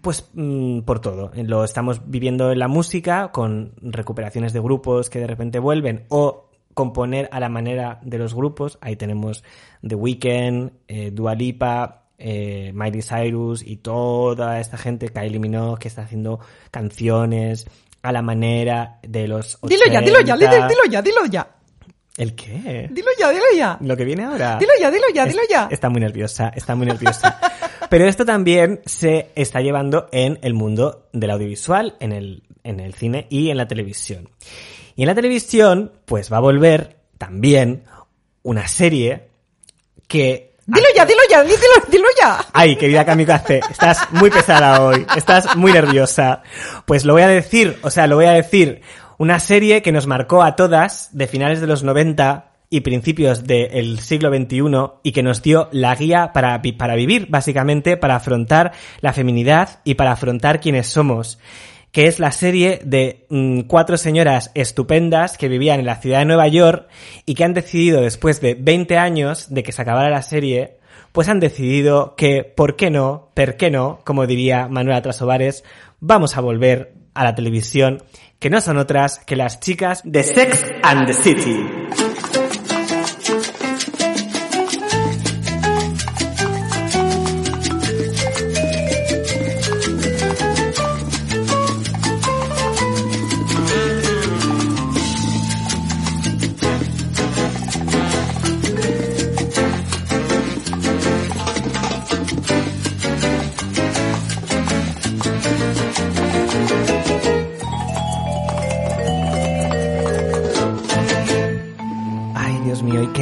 [0.00, 1.30] pues mm, por todo.
[1.34, 6.49] Lo estamos viviendo en la música, con recuperaciones de grupos que de repente vuelven o
[6.80, 8.78] componer a la manera de los grupos.
[8.80, 9.44] Ahí tenemos
[9.86, 15.88] The Weeknd, eh, Dua Lipa, eh, Miley Cyrus y toda esta gente, Kylie Minogue, que
[15.88, 16.40] está haciendo
[16.70, 17.66] canciones
[18.00, 19.68] a la manera de los 80.
[19.68, 21.48] Dilo ya, dilo ya, dilo, dilo ya, dilo ya.
[22.16, 22.88] ¿El qué?
[22.90, 23.76] Dilo ya, dilo ya.
[23.82, 24.56] Lo que viene ahora.
[24.56, 25.68] Dilo ya, dilo ya, dilo ya.
[25.70, 27.38] Está muy nerviosa, está muy nerviosa.
[27.90, 32.94] Pero esto también se está llevando en el mundo del audiovisual, en el, en el
[32.94, 34.30] cine y en la televisión.
[34.96, 37.84] Y en la televisión, pues va a volver también
[38.42, 39.28] una serie
[40.08, 40.56] que...
[40.66, 41.56] Dilo ya, dilo ya, dilo,
[41.90, 42.46] dilo ya.
[42.52, 46.42] Ay, querida Kamikaze, estás muy pesada hoy, estás muy nerviosa.
[46.86, 48.82] Pues lo voy a decir, o sea, lo voy a decir.
[49.18, 53.98] Una serie que nos marcó a todas de finales de los 90 y principios del
[53.98, 59.12] siglo XXI y que nos dio la guía para, para vivir, básicamente, para afrontar la
[59.12, 61.38] feminidad y para afrontar quiénes somos
[61.92, 66.24] que es la serie de mm, cuatro señoras estupendas que vivían en la ciudad de
[66.24, 66.88] Nueva York
[67.26, 70.78] y que han decidido, después de 20 años de que se acabara la serie,
[71.12, 73.30] pues han decidido que, ¿por qué no?
[73.34, 74.00] ¿Per qué no?
[74.04, 75.64] Como diría Manuela Trasovares,
[75.98, 78.02] vamos a volver a la televisión,
[78.38, 82.09] que no son otras que las chicas de Sex and the City.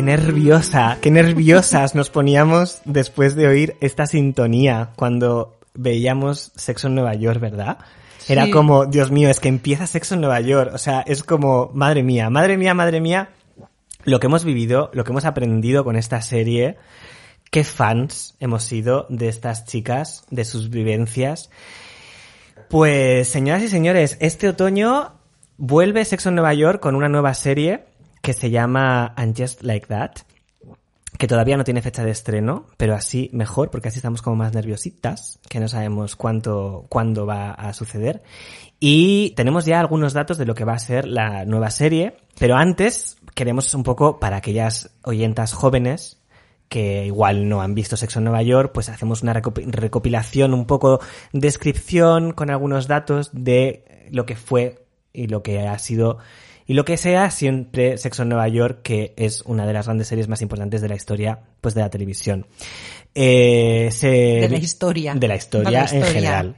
[0.08, 7.14] Nerviosa, qué nerviosas nos poníamos después de oír esta sintonía cuando veíamos Sexo en Nueva
[7.14, 7.76] York, ¿verdad?
[8.26, 8.50] Era Sí.
[8.50, 10.70] como, Dios mío, es que empieza Sexo en Nueva York.
[10.72, 13.28] O sea, es como, madre mía, madre mía, madre mía,
[14.04, 16.78] lo que hemos vivido, lo que hemos aprendido con esta serie.
[17.50, 21.50] Qué fans hemos sido de estas chicas, de sus vivencias.
[22.70, 25.12] Pues, señoras y señores, este otoño
[25.58, 27.87] vuelve Sexo en Nueva York con una nueva serie
[28.22, 30.12] que se llama And Just Like That,
[31.18, 34.54] que todavía no tiene fecha de estreno, pero así mejor, porque así estamos como más
[34.54, 38.22] nerviositas, que no sabemos cuánto, cuándo va a suceder.
[38.78, 42.56] Y tenemos ya algunos datos de lo que va a ser la nueva serie, pero
[42.56, 46.20] antes queremos un poco, para aquellas oyentas jóvenes,
[46.68, 50.66] que igual no han visto Sexo en Nueva York, pues hacemos una recopi- recopilación, un
[50.66, 51.00] poco
[51.32, 56.18] descripción con algunos datos de lo que fue y lo que ha sido
[56.68, 60.06] y lo que sea siempre Sexo en Nueva York, que es una de las grandes
[60.06, 62.46] series más importantes de la historia, pues de la televisión.
[63.14, 65.14] Eh, se- De la historia.
[65.14, 66.06] De la historia, De la en historia.
[66.12, 66.56] general.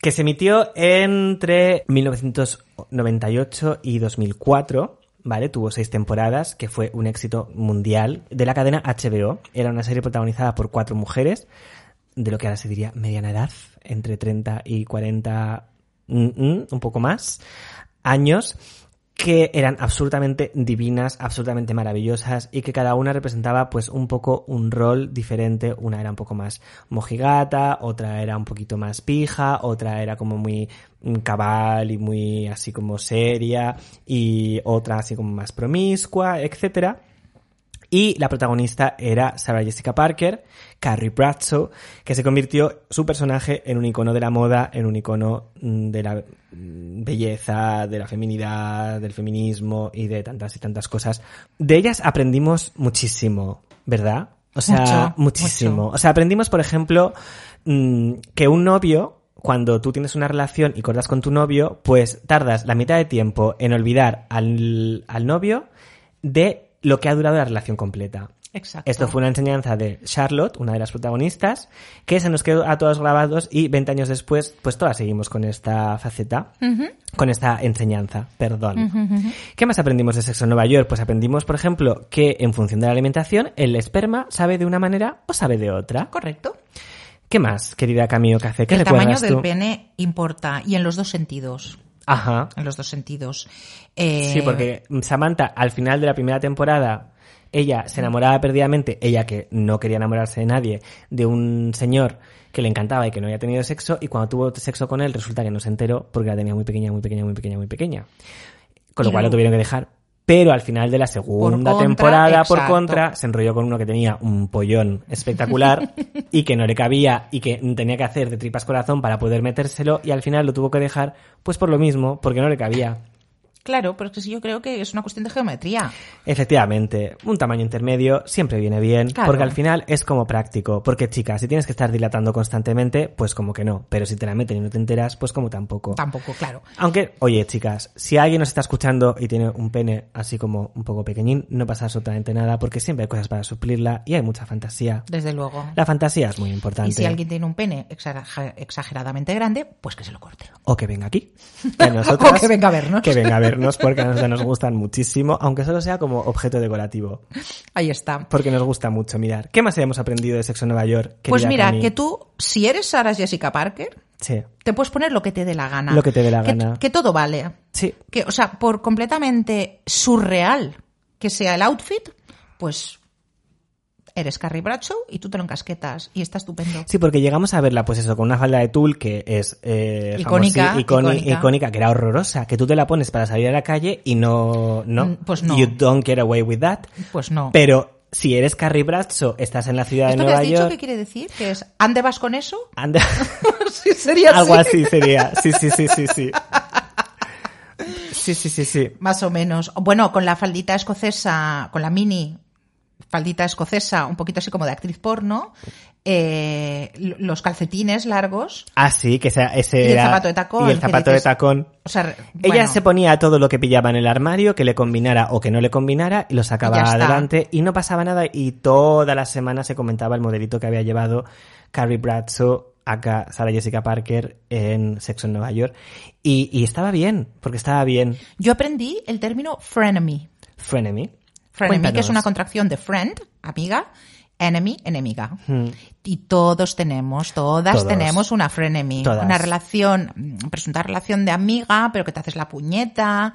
[0.00, 5.00] Que se emitió entre 1998 y 2004.
[5.28, 5.48] ¿Vale?
[5.48, 9.40] Tuvo seis temporadas, que fue un éxito mundial de la cadena HBO.
[9.54, 11.48] Era una serie protagonizada por cuatro mujeres,
[12.14, 13.50] de lo que ahora se diría mediana edad,
[13.82, 15.66] entre 30 y 40,
[16.06, 17.40] mm, mm, un poco más,
[18.04, 18.56] años,
[19.16, 24.70] que eran absolutamente divinas, absolutamente maravillosas y que cada una representaba pues un poco un
[24.70, 25.74] rol diferente.
[25.78, 30.36] Una era un poco más mojigata, otra era un poquito más pija, otra era como
[30.36, 30.68] muy
[31.00, 37.00] mm, cabal y muy así como seria y otra así como más promiscua, etcétera.
[37.88, 40.44] Y la protagonista era Sarah Jessica Parker,
[40.80, 41.70] Carrie Bradshaw,
[42.04, 45.90] que se convirtió su personaje en un icono de la moda, en un icono mm,
[45.90, 51.22] de la mm, belleza, de la feminidad, del feminismo y de tantas y tantas cosas.
[51.58, 54.30] De ellas aprendimos muchísimo, ¿verdad?
[54.54, 55.84] O sea, Mucho, muchísimo.
[55.84, 55.94] mucho.
[55.94, 57.12] O sea, aprendimos, por ejemplo,
[57.64, 62.22] mm, que un novio, cuando tú tienes una relación y cortas con tu novio, pues
[62.26, 65.66] tardas la mitad de tiempo en olvidar al, al novio
[66.22, 68.30] de lo que ha durado la relación completa.
[68.56, 68.90] Exacto.
[68.90, 71.68] Esto fue una enseñanza de Charlotte, una de las protagonistas,
[72.06, 75.44] que se nos quedó a todos grabados y 20 años después, pues todas seguimos con
[75.44, 76.52] esta faceta,
[77.16, 79.34] con esta enseñanza, perdón.
[79.54, 80.88] ¿Qué más aprendimos de sexo en Nueva York?
[80.88, 84.78] Pues aprendimos, por ejemplo, que en función de la alimentación, el esperma sabe de una
[84.78, 86.08] manera o sabe de otra.
[86.10, 86.56] Correcto.
[87.28, 88.66] ¿Qué más, querida Camilo Café?
[88.66, 89.42] ¿Qué el tamaño del tú?
[89.42, 91.78] pene importa y en los dos sentidos.
[92.06, 92.48] Ajá.
[92.56, 93.48] En los dos sentidos.
[93.96, 97.12] Eh, Sí, porque Samantha, al final de la primera temporada,
[97.58, 102.18] ella se enamoraba perdidamente, ella que no quería enamorarse de nadie, de un señor
[102.52, 105.12] que le encantaba y que no había tenido sexo, y cuando tuvo sexo con él,
[105.12, 107.66] resulta que no se enteró porque la tenía muy pequeña, muy pequeña, muy pequeña, muy
[107.66, 108.04] pequeña.
[108.94, 109.88] Con lo cual lo tuvieron que dejar.
[110.26, 113.86] Pero al final de la segunda contra, temporada, por contra, se enrolló con uno que
[113.86, 115.94] tenía un pollón espectacular
[116.32, 119.40] y que no le cabía y que tenía que hacer de tripas corazón para poder
[119.40, 122.56] metérselo y al final lo tuvo que dejar, pues por lo mismo, porque no le
[122.56, 122.98] cabía.
[123.66, 125.90] Claro, pero es que sí, yo creo que es una cuestión de geometría.
[126.24, 129.26] Efectivamente, un tamaño intermedio siempre viene bien, Claro.
[129.26, 130.82] porque al final es como práctico.
[130.84, 133.84] Porque, chicas, si tienes que estar dilatando constantemente, pues como que no.
[133.88, 135.94] Pero si te la meten y no te enteras, pues como tampoco.
[135.96, 136.62] Tampoco, claro.
[136.78, 140.84] Aunque, oye, chicas, si alguien nos está escuchando y tiene un pene así como un
[140.84, 144.46] poco pequeñín, no pasa absolutamente nada, porque siempre hay cosas para suplirla y hay mucha
[144.46, 145.02] fantasía.
[145.10, 145.64] Desde luego.
[145.74, 146.90] La fantasía es muy importante.
[146.90, 150.46] Y si alguien tiene un pene exager- exageradamente grande, pues que se lo corte.
[150.64, 151.32] O que venga aquí.
[151.78, 153.00] Que nosotras- O que venga a vernos.
[153.02, 153.40] Que venga a
[153.80, 157.22] porque a nosotros nos gustan muchísimo, aunque solo sea como objeto decorativo.
[157.74, 158.28] Ahí está.
[158.28, 159.50] Porque nos gusta mucho mirar.
[159.50, 161.16] ¿Qué más hemos aprendido de Sexo en Nueva York?
[161.22, 164.42] Pues mira, que tú, si eres Sarah Jessica Parker, Sí.
[164.64, 165.92] te puedes poner lo que te dé la gana.
[165.92, 166.76] Lo que te dé la Que- gana.
[166.78, 167.52] Que todo vale.
[167.72, 167.94] Sí.
[168.10, 170.74] Que, o sea, por completamente surreal
[171.18, 172.08] que sea el outfit,
[172.58, 172.98] pues
[174.16, 176.84] eres Carrie Bradshaw y tú te lo encasquetas y está estupendo.
[176.88, 180.16] Sí, porque llegamos a verla, pues eso, con una falda de tul que es eh,
[180.18, 181.30] Icónica, iconi- icónica.
[181.34, 184.14] icónica, que era horrorosa, que tú te la pones para salir a la calle y
[184.16, 185.56] no, no, Mm, pues no.
[185.56, 186.80] You don't get away with that.
[187.12, 187.50] Pues no.
[187.52, 190.58] Pero si eres Carrie Bradshaw, estás en la ciudad de ¿Esto que Nueva has dicho
[190.60, 190.70] York.
[190.70, 191.30] qué quiere decir?
[191.36, 192.56] ¿Que es ¿ande vas con eso?
[192.74, 193.00] anda-
[193.70, 195.32] sí, sería Algo así sería.
[195.42, 196.30] Sí, sí, sí, sí, sí.
[198.12, 198.90] Sí, sí, sí, sí.
[199.00, 199.72] Más o menos.
[199.76, 202.36] Bueno, con la faldita escocesa, con la mini
[203.08, 205.52] faldita escocesa, un poquito así como de actriz porno,
[206.04, 210.68] eh, los calcetines largos, Ah, sí, que sea ese Y el era- zapato de tacón,
[210.68, 211.68] Y el zapato de tacón.
[211.84, 215.28] o sea, Ella se ponía todo lo que pillaba en el armario, que le combinara
[215.32, 216.96] o que no le combinara, y lo sacaba Y ya está.
[216.96, 218.24] adelante y no pasaba nada.
[218.32, 221.24] Y toda la semana se comentaba el modelito que había llevado
[221.72, 225.74] Carrie Bradshaw, acá Sarah Jessica Parker, en Sexo en Nueva York.
[226.22, 228.16] Y, y estaba bien, porque estaba bien.
[228.38, 230.28] yo aprendí el término frenemy.
[230.56, 231.10] Frenemy.
[231.56, 232.04] Frenemy, que Cuéntanos.
[232.06, 233.86] es una contracción de friend, amiga,
[234.38, 235.38] enemy, enemiga.
[235.46, 235.68] Hmm.
[236.04, 237.88] Y todos tenemos, todas Todos.
[237.88, 239.02] tenemos una frenemy.
[239.02, 239.24] Todas.
[239.24, 243.34] Una relación, mm, presunta relación de amiga, pero que te haces la puñeta,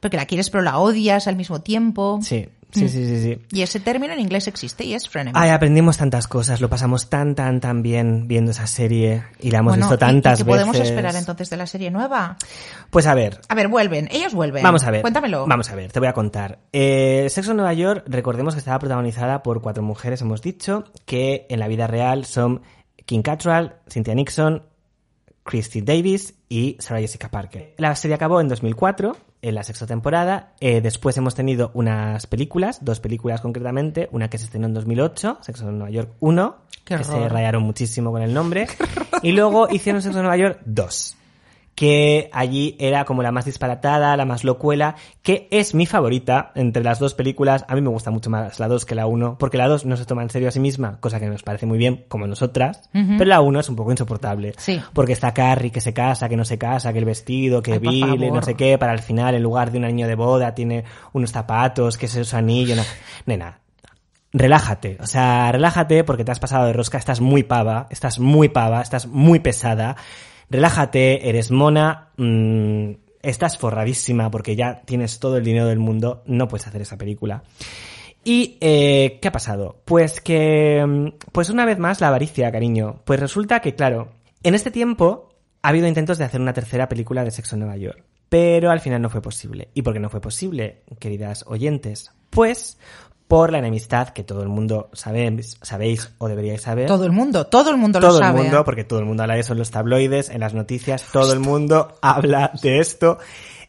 [0.00, 2.18] porque la quieres pero la odias al mismo tiempo.
[2.22, 2.88] Sí, sí, Mm.
[2.88, 3.38] sí, sí, sí.
[3.52, 5.32] Y ese término en inglés existe y es frenemy.
[5.38, 9.58] Ay, aprendimos tantas cosas, lo pasamos tan, tan, tan bien viendo esa serie y la
[9.60, 10.64] hemos Bueno, visto ¿y- tantas ¿y qué veces.
[10.66, 12.36] podemos esperar entonces de la serie nueva?
[12.90, 14.62] Pues a ver, A ver, vuelven, ellos vuelven.
[14.62, 15.00] Vamos a ver.
[15.02, 15.46] Cuéntamelo.
[15.46, 16.58] Vamos a ver, te voy a contar.
[16.72, 21.46] Eh, Sexo en Nueva York, recordemos que estaba protagonizada por cuatro mujeres, hemos dicho, que
[21.48, 22.62] en la vida real son
[23.06, 24.62] Kim Cattrall, Cynthia Nixon,
[25.44, 27.74] Christy Davis y Sarah Jessica Parker.
[27.78, 30.52] La serie acabó en 2004, en la sexta temporada.
[30.60, 35.38] Eh, después hemos tenido unas películas, dos películas concretamente, una que se estrenó en 2008,
[35.42, 38.66] Sexo en Nueva York 1, Qué que se rayaron muchísimo con el nombre,
[39.22, 41.17] y luego hicieron Sexo en Nueva York 2
[41.78, 46.82] que allí era como la más disparatada, la más locuela, que es mi favorita entre
[46.82, 47.64] las dos películas.
[47.68, 49.96] A mí me gusta mucho más la 2 que la 1, porque la 2 no
[49.96, 52.90] se toma en serio a sí misma, cosa que nos parece muy bien, como nosotras,
[52.92, 54.54] pero la 1 es un poco insoportable.
[54.56, 54.80] Sí.
[54.92, 57.78] Porque está Carrie que se casa, que no se casa, que el vestido, que Ay,
[57.78, 60.56] por Billy, no sé qué, para el final, en lugar de un anillo de boda,
[60.56, 62.74] tiene unos zapatos, que es su anillo.
[62.74, 62.82] no-
[63.26, 63.60] Nena,
[64.32, 68.48] relájate, o sea, relájate porque te has pasado de rosca, estás muy pava, estás muy
[68.48, 69.94] pava, estás muy pesada.
[70.50, 72.92] Relájate, eres mona, mm,
[73.22, 77.42] estás forradísima porque ya tienes todo el dinero del mundo, no puedes hacer esa película.
[78.24, 79.80] Y, eh, ¿qué ha pasado?
[79.84, 83.00] Pues que, mm, pues una vez más la avaricia, cariño.
[83.04, 84.08] Pues resulta que, claro,
[84.42, 85.28] en este tiempo
[85.62, 88.04] ha habido intentos de hacer una tercera película de Sexo en Nueva York.
[88.28, 89.68] Pero al final no fue posible.
[89.74, 92.12] ¿Y por qué no fue posible, queridas oyentes?
[92.28, 92.78] Pues
[93.28, 96.86] por la enemistad que todo el mundo sabéis, sabéis o deberíais saber.
[96.88, 98.42] Todo el mundo, todo el mundo Todo lo el sabe.
[98.42, 101.32] mundo, porque todo el mundo habla de eso en los tabloides, en las noticias, todo
[101.34, 103.18] el mundo habla de esto.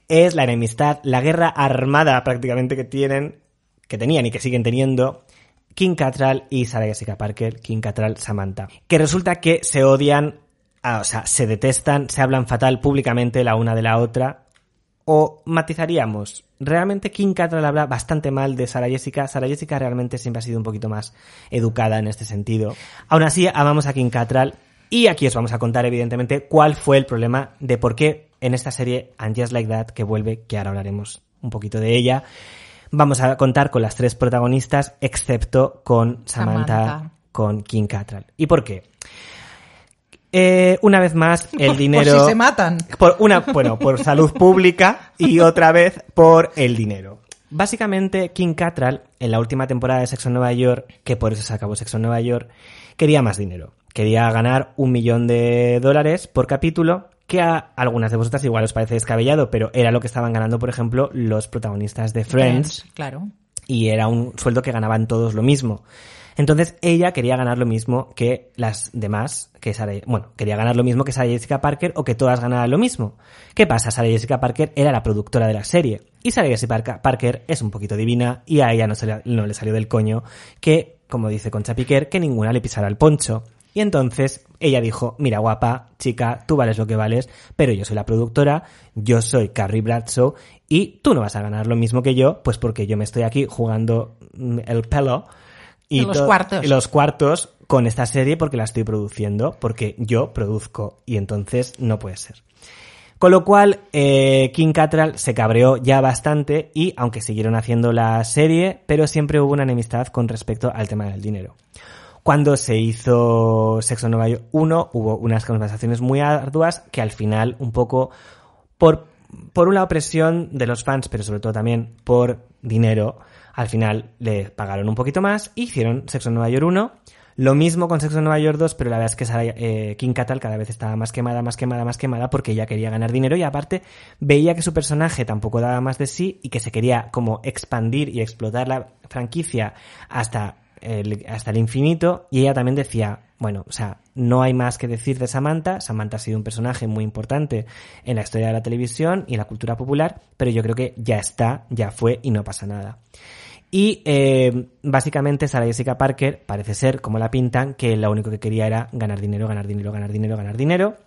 [0.08, 3.42] Es la enemistad, la guerra armada prácticamente que tienen,
[3.88, 5.24] que tenían y que siguen teniendo,
[5.76, 8.70] Kim Cattrall y Sarah Jessica Parker, Kim Cattrall, Samantha.
[8.88, 10.40] Que resulta que se odian,
[10.84, 14.46] ah, o sea, se detestan, se hablan fatal públicamente la una de la otra.
[15.12, 19.28] O matizaríamos, realmente Kim Cattrall habla bastante mal de Sarah Jessica.
[19.28, 21.16] Sarah Jessica realmente siempre ha sido un poquito más
[21.50, 22.76] educada en este sentido.
[23.08, 24.54] Aún así, amamos a Kim Cattrall
[24.88, 28.54] y aquí os vamos a contar evidentemente cuál fue el problema de por qué en
[28.54, 32.22] esta serie And Just Like That, que vuelve, que ahora hablaremos un poquito de ella,
[32.92, 37.12] vamos a contar con las tres protagonistas, excepto con Samantha, Samantha.
[37.32, 38.28] con Kim Cattrall.
[38.38, 38.84] ¿Y por qué?
[40.32, 42.20] Eh, una vez más, el Por dinero...
[42.20, 42.78] si se matan.
[42.98, 47.20] Por una, bueno, por salud pública y otra vez por el dinero.
[47.50, 51.42] Básicamente, Kim Cattrall, en la última temporada de Sexo en Nueva York, que por eso
[51.42, 52.48] se acabó Sexo en Nueva York,
[52.96, 53.74] quería más dinero.
[53.92, 58.74] Quería ganar un millón de dólares por capítulo, que a algunas de vosotras igual os
[58.74, 63.30] parece descabellado, pero era lo que estaban ganando, por ejemplo, los protagonistas de Friends, Claro.
[63.66, 65.84] y era un sueldo que ganaban todos lo mismo.
[66.40, 70.86] Entonces ella quería ganar lo mismo que las demás, que Sarah, bueno, quería ganar lo
[70.86, 73.18] mismo que Sarah Jessica Parker o que todas ganaran lo mismo.
[73.54, 73.92] ¿Qué pasa?
[73.92, 77.72] Sarah Jessica Parker era la productora de la serie y Sarah Jessica Parker- es un
[77.72, 80.24] poquito divina y a ella no, se le, no le salió del coño
[80.62, 83.44] que, como dice Concha Piquer, que ninguna le pisara el poncho.
[83.74, 87.28] Y entonces ella dijo, mira guapa, chica, tú vales lo que vales,
[87.58, 88.64] pero yo soy la productora,
[88.96, 90.36] yo soy Carrie Bradshaw
[90.70, 93.24] y tú no vas a ganar lo mismo que yo, pues porque yo me estoy
[93.24, 94.16] aquí jugando
[94.66, 95.26] el pelo
[95.90, 96.66] y los to- cuartos.
[96.68, 102.00] los cuartos con esta serie porque la estoy produciendo, porque yo produzco y entonces no
[102.00, 102.44] puede ser.
[103.18, 108.24] Con lo cual, eh, King Cattrall se cabreó ya bastante y, aunque siguieron haciendo la
[108.24, 111.56] serie, pero siempre hubo una enemistad con respecto al tema del dinero.
[112.24, 117.12] Cuando se hizo Sexo en Nueva York 1, hubo unas conversaciones muy arduas que al
[117.12, 118.10] final, un poco
[118.78, 119.08] por,
[119.52, 123.20] por una opresión de los fans, pero sobre todo también por dinero,
[123.54, 126.92] al final le pagaron un poquito más y hicieron Sexo en Nueva York 1.
[127.36, 129.96] Lo mismo con Sexo en Nueva York 2, pero la verdad es que Sarah- eh,
[129.98, 133.38] Kim cada vez estaba más quemada, más quemada, más quemada porque ella quería ganar dinero
[133.38, 133.82] y aparte
[134.20, 138.10] veía que su personaje tampoco daba más de sí y que se quería como expandir
[138.10, 139.74] y explotar la franquicia
[140.10, 144.78] hasta el, hasta el infinito y ella también decía, bueno, o sea, no hay más
[144.78, 147.66] que decir de Samantha, Samantha ha sido un personaje muy importante
[148.04, 150.94] en la historia de la televisión y en la cultura popular, pero yo creo que
[150.98, 152.98] ya está, ya fue y no pasa nada.
[153.72, 158.40] Y eh, básicamente Sarah Jessica Parker parece ser, como la pintan, que lo único que
[158.40, 160.98] quería era ganar dinero, ganar dinero, ganar dinero, ganar dinero.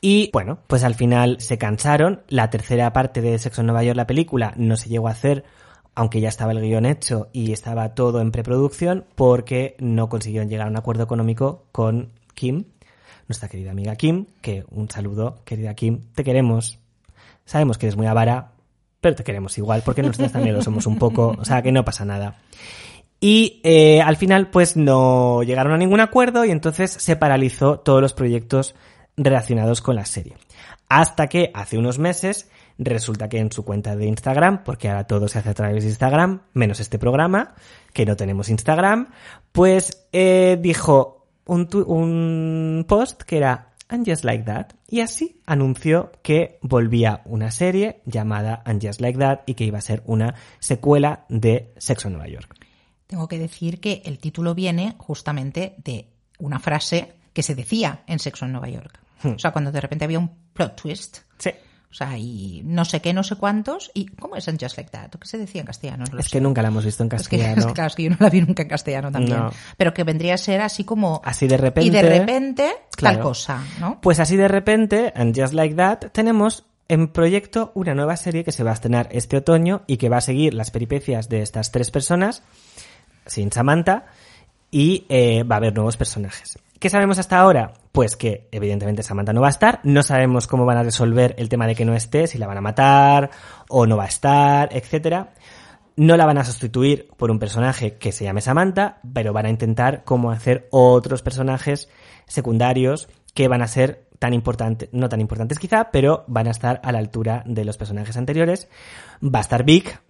[0.00, 2.22] Y bueno, pues al final se cansaron.
[2.28, 5.44] La tercera parte de Sexo en Nueva York, la película, no se llegó a hacer,
[5.94, 10.66] aunque ya estaba el guion hecho y estaba todo en preproducción, porque no consiguieron llegar
[10.66, 12.64] a un acuerdo económico con Kim,
[13.28, 16.78] nuestra querida amiga Kim, que un saludo, querida Kim, te queremos.
[17.44, 18.52] Sabemos que eres muy avara,
[19.02, 21.84] pero te queremos igual, porque nosotros también lo somos un poco, o sea que no
[21.84, 22.36] pasa nada.
[23.20, 28.00] Y eh, al final, pues no llegaron a ningún acuerdo y entonces se paralizó todos
[28.00, 28.74] los proyectos
[29.16, 30.36] relacionados con la serie.
[30.88, 32.48] Hasta que hace unos meses
[32.78, 35.90] resulta que en su cuenta de Instagram, porque ahora todo se hace a través de
[35.90, 37.54] Instagram, menos este programa,
[37.92, 39.08] que no tenemos Instagram,
[39.50, 46.12] pues eh, dijo un, un post que era And Just Like That, y así anunció
[46.22, 50.34] que volvía una serie llamada And Just Like That y que iba a ser una
[50.60, 52.56] secuela de Sexo en Nueva York.
[53.06, 58.18] Tengo que decir que el título viene justamente de una frase que se decía en
[58.18, 58.98] Sexo en Nueva York.
[59.22, 59.34] Hmm.
[59.34, 61.18] O sea, cuando de repente había un plot twist.
[61.36, 61.50] Sí.
[61.92, 63.90] O sea, y no sé qué, no sé cuántos.
[63.92, 65.10] ¿Y cómo es en Just Like That?
[65.10, 66.04] ¿Qué se decía en castellano?
[66.10, 66.30] No Es sé.
[66.32, 67.60] que nunca la hemos visto en castellano.
[67.60, 69.36] es que, claro, es que yo no la vi nunca en castellano también.
[69.36, 69.50] No.
[69.76, 71.20] Pero que vendría a ser así como...
[71.22, 71.86] Así de repente.
[71.86, 74.00] Y de repente, tal cosa, ¿no?
[74.00, 78.52] Pues así de repente, and just like that, tenemos en proyecto una nueva serie que
[78.52, 81.72] se va a estrenar este otoño y que va a seguir las peripecias de estas
[81.72, 82.42] tres personas,
[83.26, 84.06] sin Samantha,
[84.70, 86.58] y eh, va a haber nuevos personajes.
[86.82, 87.74] ¿Qué sabemos hasta ahora?
[87.92, 91.48] Pues que evidentemente Samantha no va a estar, no sabemos cómo van a resolver el
[91.48, 93.30] tema de que no esté, si la van a matar
[93.68, 95.32] o no va a estar, etcétera.
[95.94, 99.50] No la van a sustituir por un personaje que se llame Samantha, pero van a
[99.50, 101.88] intentar cómo hacer otros personajes
[102.26, 106.80] secundarios que van a ser tan importantes, no tan importantes quizá, pero van a estar
[106.82, 108.66] a la altura de los personajes anteriores.
[109.22, 110.02] Va a estar Vic,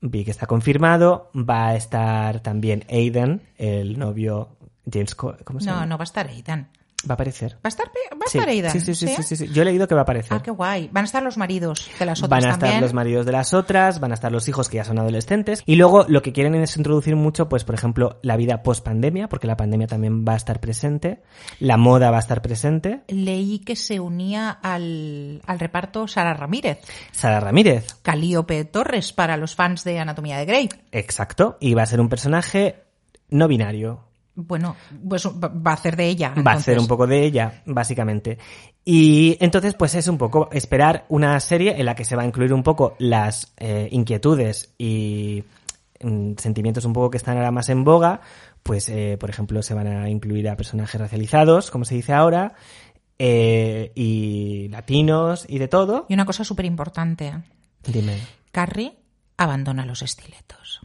[0.00, 4.59] Vic está confirmado, va a estar también Aiden, el novio
[4.92, 5.86] James, Co- ¿cómo se No, llama?
[5.86, 6.68] no va a estar Aidan.
[7.08, 7.54] Va a aparecer.
[7.54, 8.72] ¿Va a estar, va a Sí, estar Aidan?
[8.72, 9.48] sí, sí, sí, sí, sí, sí.
[9.54, 10.36] Yo he leído que va a aparecer.
[10.36, 10.90] Ah, qué guay.
[10.92, 12.82] Van a estar los maridos de las otras Van a estar también.
[12.82, 15.62] los maridos de las otras, van a estar los hijos que ya son adolescentes.
[15.64, 19.30] Y luego lo que quieren es introducir mucho, pues, por ejemplo, la vida post pandemia,
[19.30, 21.22] porque la pandemia también va a estar presente.
[21.58, 23.00] La moda va a estar presente.
[23.08, 26.80] Leí que se unía al, al reparto Sara Ramírez.
[27.12, 30.68] Sara Ramírez, Calíope Torres para los fans de Anatomía de Grey.
[30.92, 31.56] exacto.
[31.60, 32.82] Y va a ser un personaje
[33.30, 34.04] no binario.
[34.46, 34.76] Bueno,
[35.08, 36.34] pues va a hacer de ella.
[36.46, 38.38] Va a hacer un poco de ella, básicamente.
[38.84, 42.26] Y entonces, pues es un poco esperar una serie en la que se va a
[42.26, 45.44] incluir un poco las eh, inquietudes y
[46.02, 48.20] mm, sentimientos un poco que están ahora más en boga.
[48.62, 52.54] Pues, eh, por ejemplo, se van a incluir a personajes racializados, como se dice ahora,
[53.18, 56.06] eh, y latinos y de todo.
[56.08, 57.34] Y una cosa súper importante.
[57.86, 58.18] Dime,
[58.50, 58.96] Carrie
[59.36, 60.80] abandona los estiletos.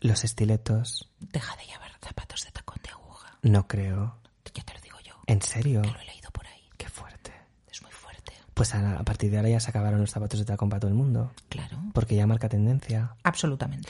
[0.00, 3.38] los estiletos, Deja de llevar zapatos de tacón de aguja.
[3.42, 4.16] no creo.
[4.54, 5.14] Ya te lo digo yo.
[5.26, 5.82] ¿En serio?
[5.82, 6.62] Que lo he leído por ahí.
[6.76, 7.32] Qué fuerte.
[7.70, 8.32] Es muy fuerte.
[8.54, 10.90] Pues a, a partir de ahora ya se acabaron los zapatos de tacón para todo
[10.90, 11.32] el mundo.
[11.48, 11.78] Claro.
[11.92, 13.14] Porque ya marca tendencia.
[13.22, 13.88] Absolutamente.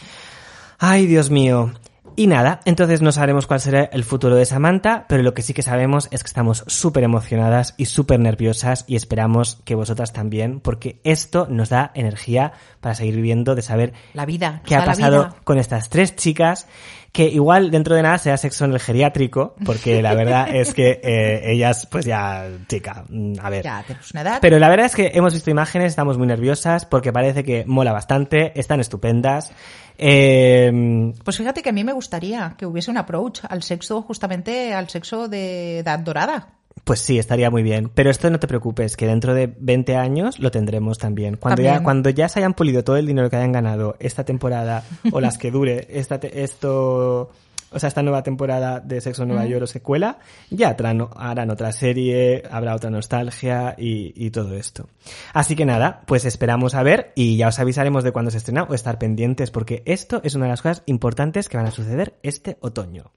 [0.79, 1.73] Ay, Dios mío.
[2.17, 5.55] Y nada, entonces no sabremos cuál será el futuro de Samantha, pero lo que sí
[5.55, 10.61] que sabemos es que estamos súper emocionadas y súper nerviosas y esperamos que vosotras también,
[10.61, 14.63] porque esto nos da energía para seguir viviendo, de saber La vida.
[14.65, 16.67] qué ha pasado con estas tres chicas,
[17.13, 21.01] que igual dentro de nada sea sexo en el geriátrico, porque la verdad es que
[21.03, 23.65] eh, ellas, pues ya, chica, mm, a ver.
[23.65, 24.39] Ya, tenemos una edad.
[24.41, 27.93] Pero la verdad es que hemos visto imágenes, estamos muy nerviosas, porque parece que mola
[27.93, 29.53] bastante, están estupendas.
[29.99, 34.73] Eh, Pues fíjate que a mí me gustaría que hubiese un approach al sexo, justamente
[34.73, 36.55] al sexo de edad dorada.
[36.85, 37.91] Pues sí, estaría muy bien.
[37.93, 41.37] Pero esto no te preocupes, que dentro de 20 años lo tendremos también.
[41.37, 44.85] Cuando, Ya, cuando ya se hayan pulido todo el dinero que hayan ganado esta temporada
[45.13, 47.31] o las que dure esta te- esto,
[47.71, 50.19] o sea, esta nueva temporada de Sexo en Nueva York o secuela,
[50.51, 54.89] ya traen- harán otra serie, habrá otra nostalgia y, y todo esto.
[55.33, 58.65] Así que nada, pues esperamos a ver y ya os avisaremos de cuándo se estrena
[58.65, 62.19] o estar pendientes porque esto es una de las cosas importantes que van a suceder
[62.23, 63.13] este otoño.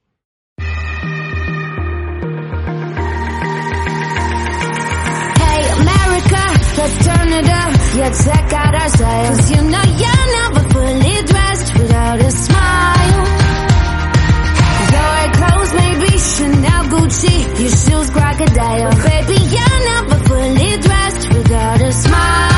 [5.43, 6.43] Hey America,
[6.77, 7.71] let's turn it up.
[7.97, 9.35] Yeah, check out our style.
[9.35, 13.40] Cause you know you're never fully dressed without a smile.
[16.21, 18.91] Chanel, Gucci, your shoes crocodile.
[19.03, 22.50] Baby, you're never fully dressed without a smile.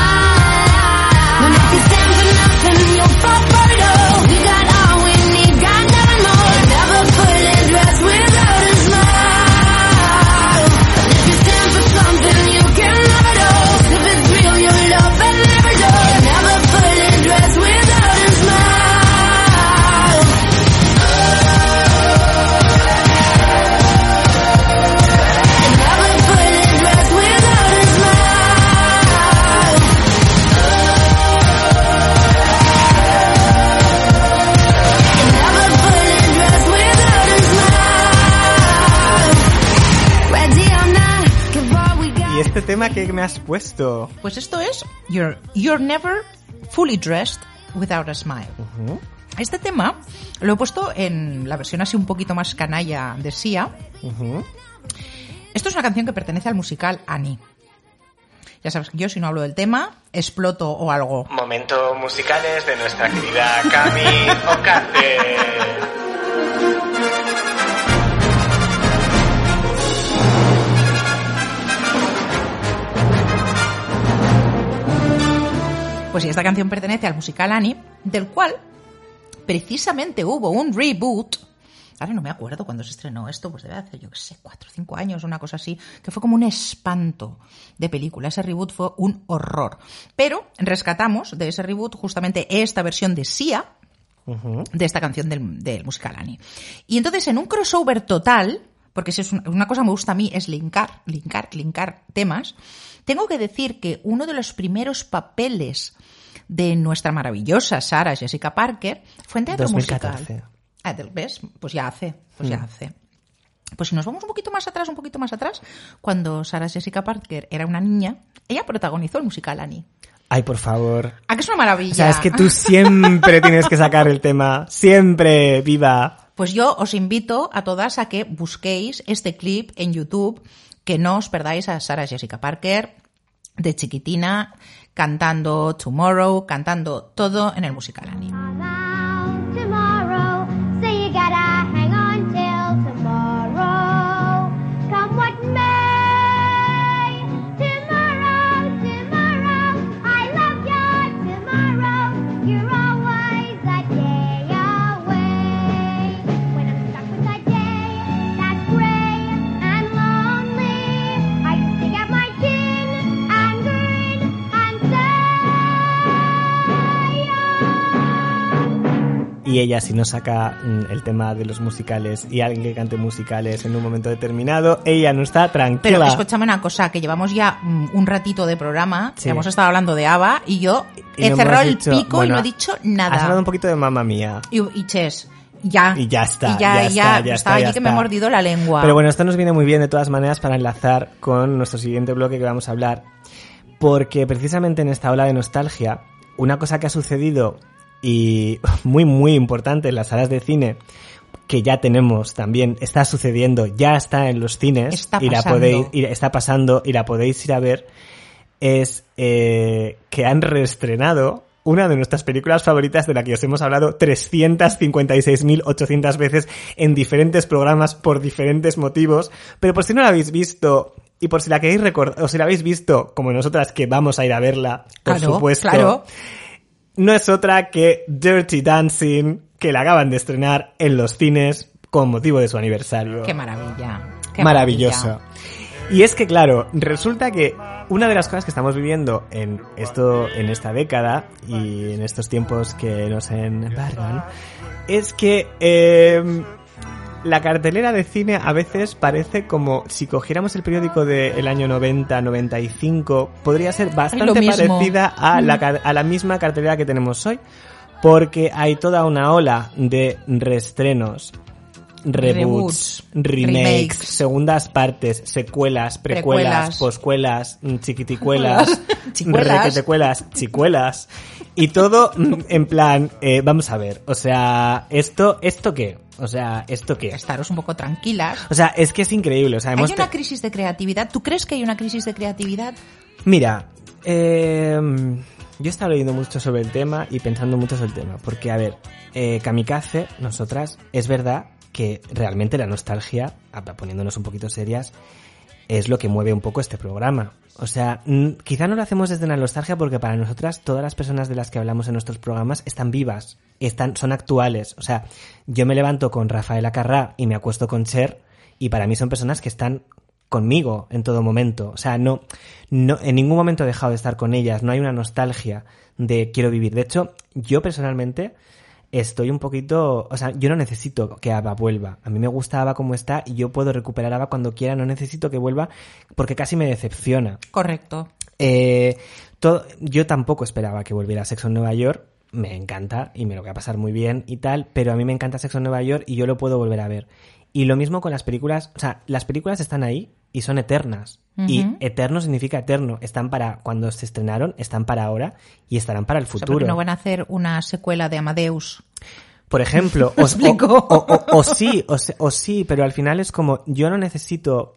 [42.66, 44.09] Tema que me has puesto?
[44.22, 46.24] Pues esto es You're, you're Never
[46.72, 47.41] Fully Dressed
[47.76, 48.47] Without a Smile.
[49.38, 49.99] Este tema
[50.39, 53.70] lo he puesto en la versión así un poquito más canalla de Sia.
[55.53, 57.38] Esto es una canción que pertenece al musical Annie.
[58.64, 61.26] Ya sabes que yo si no hablo del tema, exploto o algo.
[61.26, 65.82] Momentos musicales de nuestra querida Cami Ocate.
[76.14, 78.53] Pues sí, esta canción pertenece al musical Annie, del cual
[79.47, 81.38] precisamente hubo un reboot.
[81.97, 84.70] Ahora no me acuerdo cuándo se estrenó esto, pues debe hacer, yo qué sé, cuatro
[84.70, 87.39] o cinco años, una cosa así, que fue como un espanto
[87.80, 88.28] de película.
[88.28, 89.80] Ese reboot fue un horror.
[90.16, 93.72] Pero rescatamos de ese reboot justamente esta versión de Sia,
[94.72, 96.39] de esta canción del, del musical Annie.
[96.86, 98.61] Y entonces en un crossover total,
[98.93, 102.03] porque si es una, una cosa que me gusta a mí es linkar, linkar, linkar
[102.14, 102.53] temas,
[103.05, 105.95] tengo que decir que uno de los primeros papeles
[106.47, 110.19] de nuestra maravillosa Sarah Jessica Parker fue en teatro 2014.
[110.19, 110.49] musical.
[110.83, 111.39] Ah, ¿te- ¿ves?
[111.59, 112.93] Pues ya hace, pues ya hace.
[113.77, 115.61] Pues si nos vamos un poquito más atrás, un poquito más atrás,
[116.01, 119.85] cuando Sarah Jessica Parker era una niña, ella protagonizó el musical Annie.
[120.29, 121.13] Ay, por favor.
[121.27, 121.91] ¿A que es una maravilla?
[121.93, 124.65] O sea, es que tú siempre tienes que sacar el tema.
[124.69, 126.31] Siempre, viva.
[126.35, 130.41] Pues yo os invito a todas a que busquéis este clip en YouTube,
[130.84, 132.95] que no os perdáis a Sarah Jessica Parker
[133.57, 134.55] de chiquitina
[134.93, 138.72] cantando Tomorrow, cantando todo en el musical Annie.
[169.53, 172.97] Y ella, si no saca mm, el tema de los musicales y alguien que cante
[172.97, 175.81] musicales en un momento determinado, ella no está tranquila.
[175.99, 179.29] Pero escúchame una cosa, que llevamos ya mm, un ratito de programa, Sí.
[179.29, 180.85] hemos estado hablando de ABBA y yo
[181.17, 183.39] Y he no cerrado el dicho- pico bueno, y no he dicho Has hablado nada.
[183.39, 184.41] un poquito de mamá mía.
[184.51, 185.29] Y, y Ches,
[185.61, 185.93] ya.
[185.97, 188.29] Y ya está, Y ya, ya ya, está, ya estaba allí que me he mordido
[188.29, 188.81] la lengua.
[188.81, 192.13] Pero bueno, esto nos viene muy bien de todas maneras para enlazar con nuestro siguiente
[192.13, 193.03] bloque que vamos a hablar.
[193.79, 196.01] Porque precisamente en esta ola de nostalgia,
[196.37, 197.59] una cosa que ha sucedido
[198.03, 200.75] y muy, muy importante en las salas de cine,
[201.47, 205.55] que ya tenemos también, está sucediendo, ya está en los cines Está y la pasando.
[205.57, 207.87] podéis, y está pasando y la podéis ir a ver,
[208.59, 213.61] es eh, que han reestrenado una de nuestras películas favoritas de la que os hemos
[213.61, 220.31] hablado 356.800 veces en diferentes programas por diferentes motivos, pero por si no la habéis
[220.31, 223.85] visto y por si la queréis recordar, o si la habéis visto como nosotras que
[223.85, 226.03] vamos a ir a verla, por Claro, supuesto, claro.
[226.95, 232.09] No es otra que Dirty Dancing, que la acaban de estrenar en los cines con
[232.09, 233.23] motivo de su aniversario.
[233.23, 234.01] Qué maravilla.
[234.33, 235.07] qué Maravilloso.
[235.07, 235.29] maravilla.
[235.91, 237.55] Y es que, claro, resulta que
[237.89, 242.29] una de las cosas que estamos viviendo en esto, en esta década y en estos
[242.29, 244.23] tiempos que nos embargan,
[244.87, 246.23] es que eh,
[247.24, 253.30] la cartelera de cine a veces parece como si cogiéramos el periódico del año 90-95,
[253.43, 257.39] podría ser bastante parecida a la, a la misma cartelera que tenemos hoy.
[258.01, 261.32] Porque hay toda una ola de reestrenos,
[262.03, 263.97] reboots, remakes.
[263.97, 266.78] segundas partes, secuelas, precuelas, Precuelas.
[266.80, 268.82] poscuelas, mm, chiquiticuelas,
[269.14, 269.64] Chicuelas.
[269.64, 271.09] requetecuelas, chicuelas.
[271.55, 275.99] Y todo mm, en plan, eh, vamos a ver, o sea, ¿esto, esto qué?
[276.18, 277.09] O sea, ¿esto qué?
[277.09, 278.39] Estaros un poco tranquilas.
[278.49, 279.91] O sea, es que es increíble, o sea, ¿Hay hemos...
[279.91, 281.09] una crisis de creatividad?
[281.11, 282.74] ¿Tú crees que hay una crisis de creatividad?
[283.26, 283.70] Mira,
[284.03, 284.80] eh,
[285.59, 288.51] yo he estado leyendo mucho sobre el tema y pensando mucho sobre el tema, porque
[288.51, 288.78] a ver,
[289.14, 293.34] eh, Kamikaze, nosotras, es verdad que realmente la nostalgia,
[293.78, 294.93] poniéndonos un poquito serias,
[295.68, 297.34] es lo que mueve un poco este programa.
[297.57, 298.01] O sea,
[298.43, 301.51] quizá no lo hacemos desde la nostalgia porque para nosotras todas las personas de las
[301.51, 304.75] que hablamos en nuestros programas están vivas, están, son actuales.
[304.77, 305.05] O sea,
[305.45, 308.21] yo me levanto con Rafaela Carrá y me acuesto con Cher
[308.57, 309.83] y para mí son personas que están
[310.29, 311.69] conmigo en todo momento.
[311.71, 312.21] O sea, no,
[312.71, 314.63] no, en ningún momento he dejado de estar con ellas.
[314.63, 315.63] No hay una nostalgia
[315.97, 316.73] de quiero vivir.
[316.73, 318.33] De hecho, yo personalmente
[318.93, 321.97] estoy un poquito, o sea, yo no necesito que Ava vuelva.
[322.03, 324.75] A mí me gusta Ava como está y yo puedo recuperar Ava cuando quiera.
[324.75, 325.67] No necesito que vuelva
[326.15, 327.39] porque casi me decepciona.
[327.51, 328.07] Correcto.
[328.37, 328.97] Eh,
[329.39, 332.03] todo- yo tampoco esperaba que volviera Sexo en Nueva York.
[332.31, 335.05] Me encanta y me lo voy a pasar muy bien y tal, pero a mí
[335.05, 337.07] me encanta Sexo en Nueva York y yo lo puedo volver a ver.
[337.51, 341.19] Y lo mismo con las películas, o sea, las películas están ahí y son eternas.
[341.47, 342.99] Y eterno significa eterno.
[343.01, 345.34] Están para cuando se estrenaron, están para ahora
[345.67, 346.67] y estarán para el O sea, futuro.
[346.67, 348.84] no van a hacer una secuela de Amadeus.
[349.47, 350.65] Por ejemplo, o, explico?
[350.67, 354.75] o- o- o- o sí, o sí, pero al final es como, yo no necesito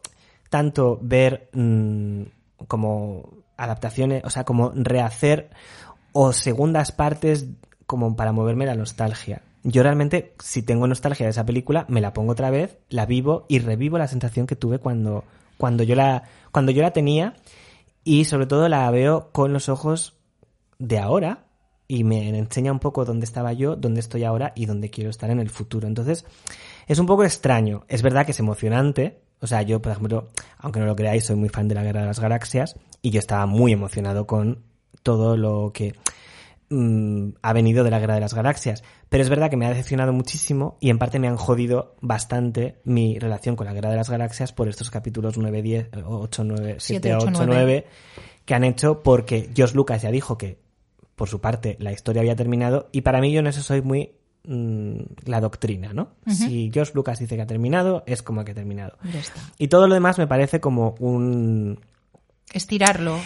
[0.48, 2.22] tanto ver mm,
[2.68, 3.28] como
[3.58, 5.50] adaptaciones, o sea, como rehacer
[6.12, 7.46] o segundas partes
[7.86, 9.42] como para moverme la nostalgia.
[9.62, 13.44] Yo realmente, si tengo nostalgia de esa película, me la pongo otra vez, la vivo
[13.48, 15.24] y revivo la sensación que tuve cuando,
[15.58, 17.34] cuando yo la, cuando yo la tenía
[18.04, 20.14] y sobre todo la veo con los ojos
[20.78, 21.46] de ahora
[21.88, 25.30] y me enseña un poco dónde estaba yo, dónde estoy ahora y dónde quiero estar
[25.30, 25.86] en el futuro.
[25.86, 26.24] Entonces,
[26.86, 27.84] es un poco extraño.
[27.88, 29.20] Es verdad que es emocionante.
[29.40, 30.28] O sea, yo, por ejemplo,
[30.58, 33.18] aunque no lo creáis, soy muy fan de la Guerra de las Galaxias y yo
[33.18, 34.64] estaba muy emocionado con
[35.02, 35.94] todo lo que
[36.70, 38.82] mm, ha venido de la Guerra de las Galaxias.
[39.08, 42.80] Pero es verdad que me ha decepcionado muchísimo y en parte me han jodido bastante
[42.84, 46.76] mi relación con la Guerra de las Galaxias por estos capítulos 9, 10, 8, 9,
[46.78, 47.86] 7, Siete, 8, ocho, 9 nueve.
[48.44, 50.58] que han hecho porque Josh Lucas ya dijo que
[51.14, 54.12] por su parte la historia había terminado y para mí yo en eso soy muy
[54.44, 56.10] mm, la doctrina, ¿no?
[56.26, 58.98] Si Josh Lucas dice que ha terminado, es como que ha terminado.
[59.56, 61.78] Y todo lo demás me parece como un
[62.52, 63.18] Estirarlo.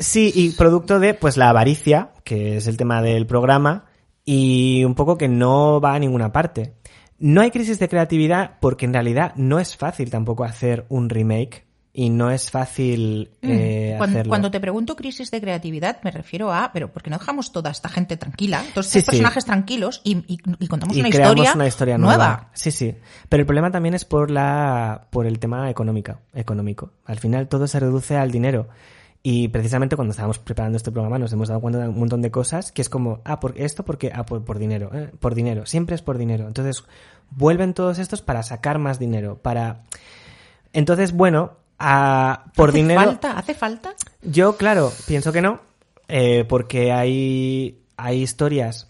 [0.00, 3.84] Sí, y producto de pues la avaricia, que es el tema del programa,
[4.24, 6.74] y un poco que no va a ninguna parte.
[7.18, 11.66] No hay crisis de creatividad porque en realidad no es fácil tampoco hacer un remake
[11.92, 13.98] y no es fácil eh, Mm.
[13.98, 14.28] cuando, hacerlo.
[14.30, 17.70] cuando te pregunto crisis de creatividad, me refiero a, pero ¿por qué no dejamos toda
[17.70, 18.62] esta gente tranquila?
[18.72, 19.06] Todos estos sí.
[19.06, 22.48] personajes tranquilos y, y- y contamos y una creamos historia, una historia nueva.
[22.54, 22.94] Sí, sí.
[23.28, 26.92] Pero el problema también es por la por el tema económica, económico.
[27.04, 28.68] Al final todo se reduce al dinero.
[29.22, 32.30] Y precisamente cuando estábamos preparando este programa nos hemos dado cuenta de un montón de
[32.30, 35.66] cosas que es como, ah, por esto porque, ah, por, por dinero, eh, por dinero,
[35.66, 36.46] siempre es por dinero.
[36.46, 36.84] Entonces,
[37.30, 39.82] vuelven todos estos para sacar más dinero, para...
[40.72, 43.00] Entonces, bueno, a, por ¿Hace dinero...
[43.02, 43.32] falta?
[43.32, 43.94] ¿Hace falta?
[44.22, 45.60] Yo, claro, pienso que no,
[46.08, 48.88] eh, porque hay, hay historias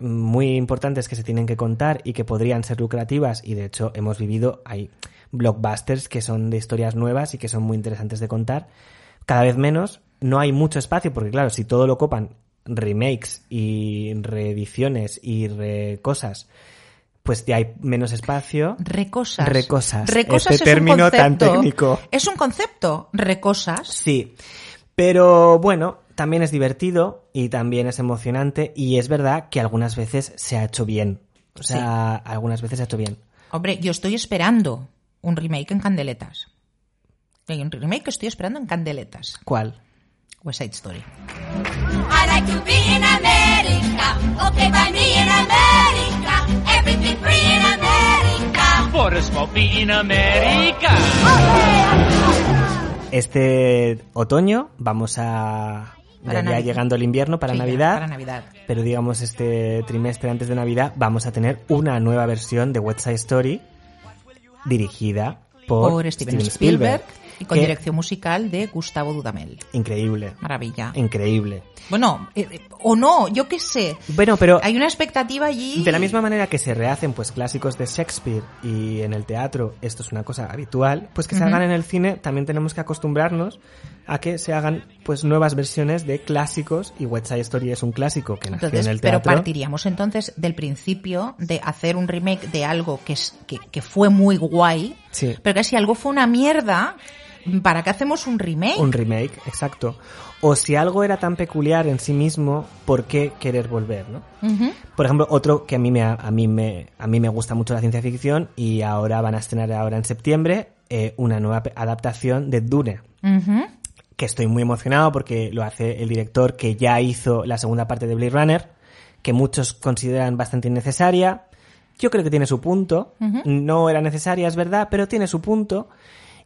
[0.00, 3.92] muy importantes que se tienen que contar y que podrían ser lucrativas y de hecho
[3.94, 4.90] hemos vivido, hay
[5.32, 8.68] blockbusters que son de historias nuevas y que son muy interesantes de contar.
[9.26, 12.30] Cada vez menos, no hay mucho espacio porque claro, si todo lo copan
[12.64, 16.48] remakes y reediciones y re cosas,
[17.22, 18.76] pues ya hay menos espacio.
[18.78, 19.48] Recosas.
[19.48, 20.10] Recosas.
[20.10, 21.52] Recosas Este es un término tan concepto.
[21.52, 22.00] técnico.
[22.10, 23.08] Es un concepto.
[23.12, 23.86] Recosas.
[23.88, 24.34] Sí,
[24.94, 30.32] pero bueno, también es divertido y también es emocionante y es verdad que algunas veces
[30.36, 31.20] se ha hecho bien.
[31.58, 33.18] O sea, algunas veces se ha hecho bien.
[33.50, 34.88] Hombre, yo estoy esperando
[35.20, 36.48] un remake en Candeletas.
[37.48, 39.38] Hay un remake que estoy esperando en Candeletas.
[39.44, 39.80] ¿Cuál?
[40.44, 40.98] West Side Story.
[40.98, 44.48] I like to be in America.
[44.48, 46.46] Okay, by me in America.
[46.78, 48.90] Everything free in America.
[48.92, 50.96] For a smoke in America.
[53.10, 55.96] Este otoño vamos a...
[56.24, 57.94] Ya llegando el invierno para Sí, ya, Navidad.
[57.94, 58.44] para Navidad.
[58.68, 63.00] Pero digamos este trimestre antes de Navidad vamos a tener una nueva versión de West
[63.00, 63.60] Side Story
[64.64, 67.02] dirigida por, Por Steven Spielberg,
[67.42, 69.58] y con que- dirección musical de Gustavo Dudamel.
[69.72, 70.34] Increíble.
[70.40, 70.92] Maravilla.
[70.94, 71.62] Increíble.
[71.90, 73.96] Bueno, eh, eh, o no, yo qué sé.
[74.08, 75.82] Bueno, pero Hay una expectativa allí.
[75.82, 79.74] de la misma manera que se rehacen pues clásicos de Shakespeare y en el teatro
[79.82, 81.48] esto es una cosa habitual, pues que se Ujú.
[81.48, 83.58] hagan en el cine también tenemos que acostumbrarnos
[84.06, 87.92] a que se hagan pues nuevas versiones de clásicos y West Side Story es un
[87.92, 89.32] clásico que nació Entonces, en el pero teatro.
[89.34, 94.08] partiríamos entonces del principio de hacer un remake de algo que, es, que, que fue
[94.08, 95.36] muy guay, Sí.
[95.42, 96.96] pero que si algo fue una mierda,
[97.62, 98.78] ¿para qué hacemos un remake?
[98.78, 99.96] Un remake, exacto.
[100.40, 104.22] O si algo era tan peculiar en sí mismo, ¿por qué querer volver, no?
[104.96, 107.74] Por ejemplo, otro que a mí me a mí me a mí me gusta mucho
[107.74, 112.50] la ciencia ficción y ahora van a estrenar ahora en septiembre eh, una nueva adaptación
[112.50, 113.00] de Dune,
[114.16, 118.06] que estoy muy emocionado porque lo hace el director que ya hizo la segunda parte
[118.06, 118.68] de Blade Runner,
[119.22, 121.44] que muchos consideran bastante innecesaria.
[121.98, 123.14] Yo creo que tiene su punto.
[123.44, 125.88] No era necesaria, es verdad, pero tiene su punto.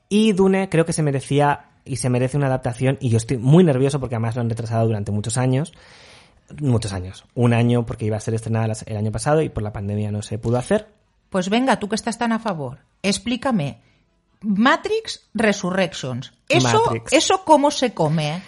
[0.09, 3.65] Y Dune creo que se merecía y se merece una adaptación y yo estoy muy
[3.65, 5.73] nervioso porque además lo han retrasado durante muchos años.
[6.61, 7.25] Muchos años.
[7.35, 10.23] Un año porque iba a ser estrenada el año pasado y por la pandemia no
[10.23, 10.89] se pudo hacer.
[11.31, 13.81] Pues venga, tú que estás tan a favor, explícame.
[14.43, 16.33] Matrix Resurrections.
[16.49, 17.13] ¿Eso, Matrix.
[17.13, 18.43] ¿eso cómo se come?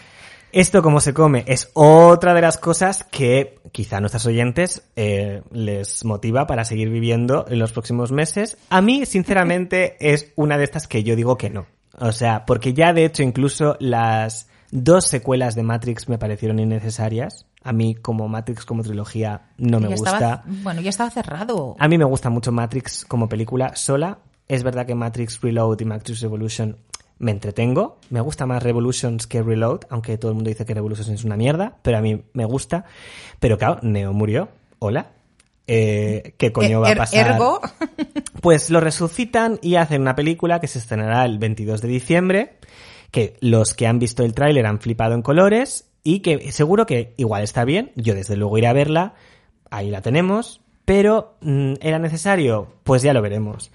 [0.53, 5.43] Esto como se come es otra de las cosas que quizá a nuestros oyentes eh,
[5.53, 8.57] les motiva para seguir viviendo en los próximos meses.
[8.71, 11.67] A mí, sinceramente, es una de estas que yo digo que no.
[12.01, 17.45] O sea, porque ya de hecho incluso las dos secuelas de Matrix me parecieron innecesarias.
[17.65, 20.11] A mí como Matrix como trilogía no me Ya gusta.
[20.15, 21.77] estaba- bueno, ya estaba cerrado.
[21.79, 24.19] A mí me gusta mucho Matrix como película sola.
[24.47, 26.77] Es verdad que Matrix Reload y Matrix Revolution
[27.19, 27.99] me entretengo.
[28.11, 31.37] Me gusta más Revolutions que Reload, aunque todo el mundo dice que Revolutions es una
[31.37, 32.85] mierda, pero a mí me gusta.
[33.41, 34.49] Pero claro, Neo murió.
[34.79, 35.11] Hola.
[35.67, 37.33] Eh, ¿Qué coño va a Er- pasar?
[37.33, 37.61] Ergo,
[38.41, 42.57] Pues lo resucitan y hacen una película que se estrenará el 22 de diciembre,
[43.11, 47.13] que los que han visto el tráiler han flipado en colores y que seguro que
[47.19, 49.15] igual está bien, yo desde luego iré a verla,
[49.71, 52.69] ahí la tenemos, pero mm, ¿era necesario?
[52.85, 53.71] Pues ya lo veremos.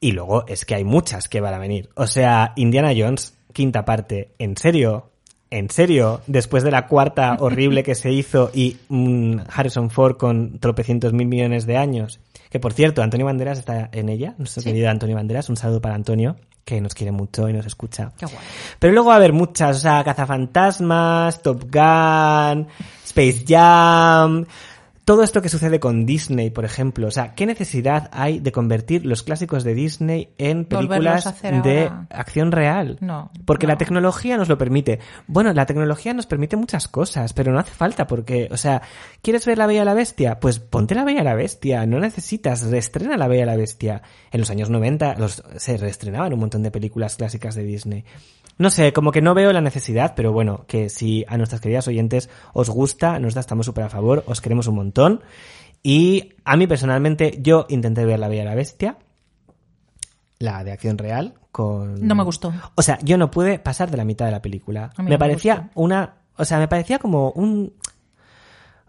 [0.00, 1.88] Y luego es que hay muchas que van a venir.
[1.94, 5.10] O sea, Indiana Jones, quinta parte, ¿en serio?
[5.50, 6.20] ¿En serio?
[6.26, 11.26] Después de la cuarta horrible que se hizo y mm, Harrison Ford con tropecientos mil
[11.28, 12.20] millones de años.
[12.50, 14.68] Que por cierto, Antonio Banderas está en ella, nuestro Sí.
[14.70, 15.48] querido Antonio Banderas.
[15.48, 18.12] Un saludo para Antonio, que nos quiere mucho y nos escucha.
[18.18, 18.38] Qué guay.
[18.78, 22.66] Pero luego va a haber muchas, o sea, Cazafantasmas, Top Gun,
[23.04, 24.44] Space Jam,
[25.06, 27.06] todo esto que sucede con Disney, por ejemplo.
[27.06, 32.08] O sea, ¿qué necesidad hay de convertir los clásicos de Disney en películas de ahora.
[32.10, 32.98] acción real?
[33.00, 33.74] No, Porque no.
[33.74, 34.98] la tecnología nos lo permite.
[35.28, 38.82] Bueno, la tecnología nos permite muchas cosas, pero no hace falta porque, o sea,
[39.22, 40.40] ¿quieres ver La Bella y la Bestia?
[40.40, 44.02] Pues ponte La Bella y la Bestia, no necesitas, reestrena La Bella y la Bestia.
[44.32, 48.04] En los años 90 los, se reestrenaban un montón de películas clásicas de Disney.
[48.58, 51.88] No sé, como que no veo la necesidad, pero bueno, que si a nuestras queridas
[51.88, 55.22] oyentes os gusta, nos da, estamos súper a favor, os queremos un montón.
[55.82, 58.96] Y a mí personalmente, yo intenté ver La Bella y la Bestia,
[60.38, 62.06] la de acción real, con...
[62.06, 62.52] No me gustó.
[62.74, 64.90] O sea, yo no pude pasar de la mitad de la película.
[64.98, 65.80] Me parecía gustó.
[65.80, 66.14] una...
[66.36, 67.72] O sea, me parecía como un...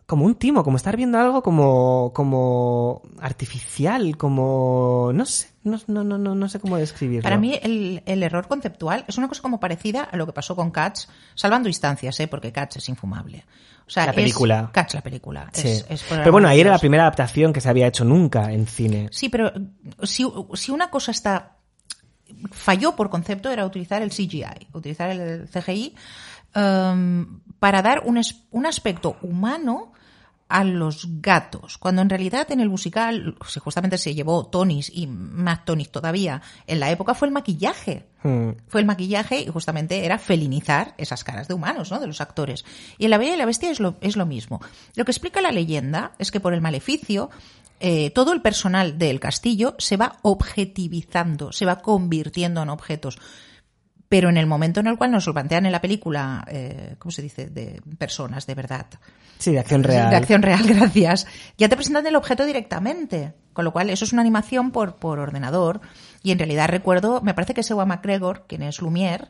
[0.07, 2.11] Como un timo, como estar viendo algo como...
[2.15, 5.11] Como artificial, como...
[5.13, 7.23] No sé, no, no, no, no, no sé cómo describirlo.
[7.23, 10.55] Para mí el, el error conceptual es una cosa como parecida a lo que pasó
[10.55, 12.27] con Cats, salvando instancias, ¿eh?
[12.29, 13.45] porque Cats es infumable.
[13.85, 14.69] O sea, La es- película.
[14.73, 15.49] Cats, la película.
[15.51, 15.67] Sí.
[15.67, 18.65] Es- es Pero bueno, ahí era la primera adaptación que se había hecho nunca en
[18.65, 19.09] cine.
[19.11, 19.51] Sí, pero
[20.03, 21.57] si, si una cosa está
[22.51, 25.95] falló por concepto era utilizar el CGI, utilizar el CGI
[26.55, 29.93] em, para dar un, es- un aspecto humano
[30.49, 35.05] a los gatos, cuando en realidad en el musical, si justamente se llevó Tonis y
[35.07, 38.07] más Tonis todavía, en la época fue el maquillaje.
[38.23, 38.51] Hmm.
[38.67, 41.99] Fue el maquillaje y justamente era felinizar esas caras de humanos, ¿no?
[41.99, 42.63] De los actores.
[42.97, 44.61] Y en La Bella y la Bestia es lo, es lo mismo.
[44.95, 47.29] Lo que explica la leyenda es que por el maleficio,
[47.79, 53.19] eh, todo el personal del castillo se va objetivizando, se va convirtiendo en objetos.
[54.09, 57.11] Pero en el momento en el cual nos lo plantean en la película, eh, ¿cómo
[57.11, 57.49] se dice?
[57.49, 58.87] De personas, de verdad.
[59.39, 60.09] Sí, de acción real.
[60.09, 61.27] De acción real, gracias.
[61.57, 63.33] Ya te presentan el objeto directamente.
[63.53, 65.81] Con lo cual, eso es una animación por, por ordenador.
[66.21, 69.29] Y en realidad recuerdo, me parece que es Ewan McGregor, quien es Lumière,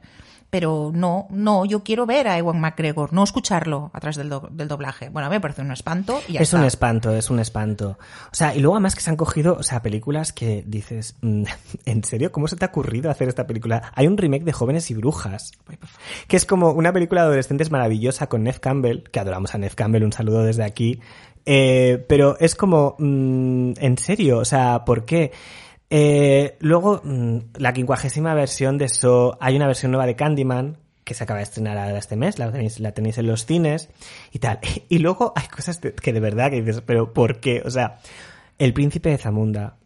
[0.50, 4.70] Pero no, no, yo quiero ver a Ewan McGregor, no escucharlo atrás del, do- del
[4.70, 5.10] doblaje.
[5.10, 6.58] Bueno, a mí me parece un espanto y ya es está.
[6.60, 7.98] un espanto, es un espanto.
[8.32, 11.44] O sea, y luego además que se han cogido, o sea, películas que dices, mm,
[11.86, 12.32] ¿en serio?
[12.32, 13.92] ¿Cómo se te ha ocurrido hacer esta película?
[13.94, 15.52] Hay un remake de Jóvenes y Brujas,
[16.30, 19.76] que es como una película de adolescentes maravillosa con Nev Campbell, que adoramos a Nev
[19.76, 21.02] Campbell, un saludo desde aquí.
[21.46, 24.40] Eh, pero es como, mm, ¿en serio?
[24.40, 25.32] O sea, ¿por qué?
[25.90, 31.14] Eh, luego, mm, la quincuagésima versión de eso, hay una versión nueva de Candyman, que
[31.14, 33.90] se acaba de estrenar ahora este mes, la tenéis, la tenéis en los cines
[34.34, 34.60] y tal.
[34.90, 37.62] Y luego hay cosas que de verdad que dices, pero ¿por qué?
[37.66, 38.00] O sea,
[38.58, 39.78] el príncipe de Zamunda,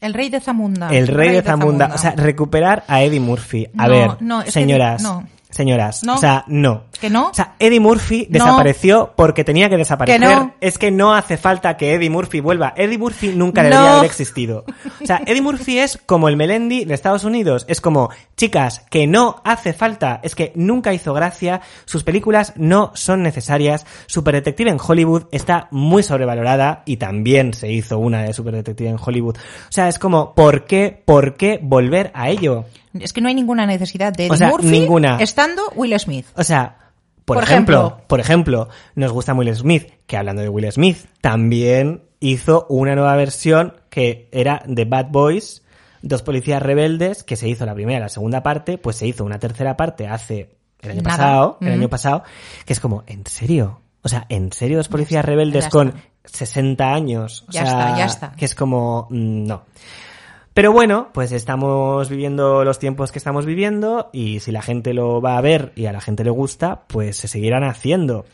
[0.00, 0.88] El rey de Zamunda.
[0.88, 1.90] el rey, de, Zamunda.
[1.94, 3.68] o sea, recuperar a Eddie Murphy.
[3.76, 5.28] A No, ver, no, es que señoras, no.
[5.52, 6.14] Señoras, No.
[6.14, 6.84] o sea, no.
[7.00, 7.28] ¿Que no?
[7.28, 8.38] O sea, Eddie Murphy No.
[8.44, 10.20] desapareció porque tenía que desaparecer.
[10.20, 10.54] Que no.
[10.60, 12.72] Es que no hace falta que Eddie Murphy vuelva.
[12.76, 14.64] Eddie Murphy nunca debería haber existido.
[15.00, 17.64] O sea, Eddie Murphy es como el Melendi de Estados Unidos.
[17.68, 20.20] Es como, chicas, que no hace falta.
[20.22, 21.60] Es que nunca hizo gracia.
[21.84, 23.86] Sus películas no son necesarias.
[24.06, 28.90] Super Detective en Hollywood está muy sobrevalorada y también se hizo una de Super Detective
[28.90, 29.36] en Hollywood.
[29.36, 32.64] O sea, es como, ¿por qué, por qué volver a ello?
[32.98, 35.16] Es que no hay ninguna necesidad de O Eddie sea, Murphy ninguna.
[35.20, 36.26] estando Will Smith.
[36.36, 36.76] O sea,
[37.24, 38.04] por, Por ejemplo, ejemplo.
[38.08, 43.16] por ejemplo, nos gusta Will Smith, que hablando de Will Smith, también hizo una nueva
[43.16, 45.62] versión que era de Bad Boys,
[46.02, 49.24] dos policías rebeldes, que se hizo la primera y la segunda parte, pues se hizo
[49.24, 51.16] una tercera parte hace el año Nada.
[51.16, 51.76] pasado, el Ujú.
[51.78, 52.22] año pasado,
[52.66, 53.80] que es como, ¿en serio?
[54.02, 56.00] O sea, ¿en serio dos policías rebeldes con está.
[56.24, 57.44] 60 años?
[57.48, 58.32] O Ya sea, está, ya está.
[58.32, 59.62] Que es como, mm, no.
[60.54, 65.22] Pero bueno, pues estamos viviendo los tiempos que estamos viviendo y si la gente lo
[65.22, 68.26] va a ver y a la gente le gusta, pues se seguirán haciendo.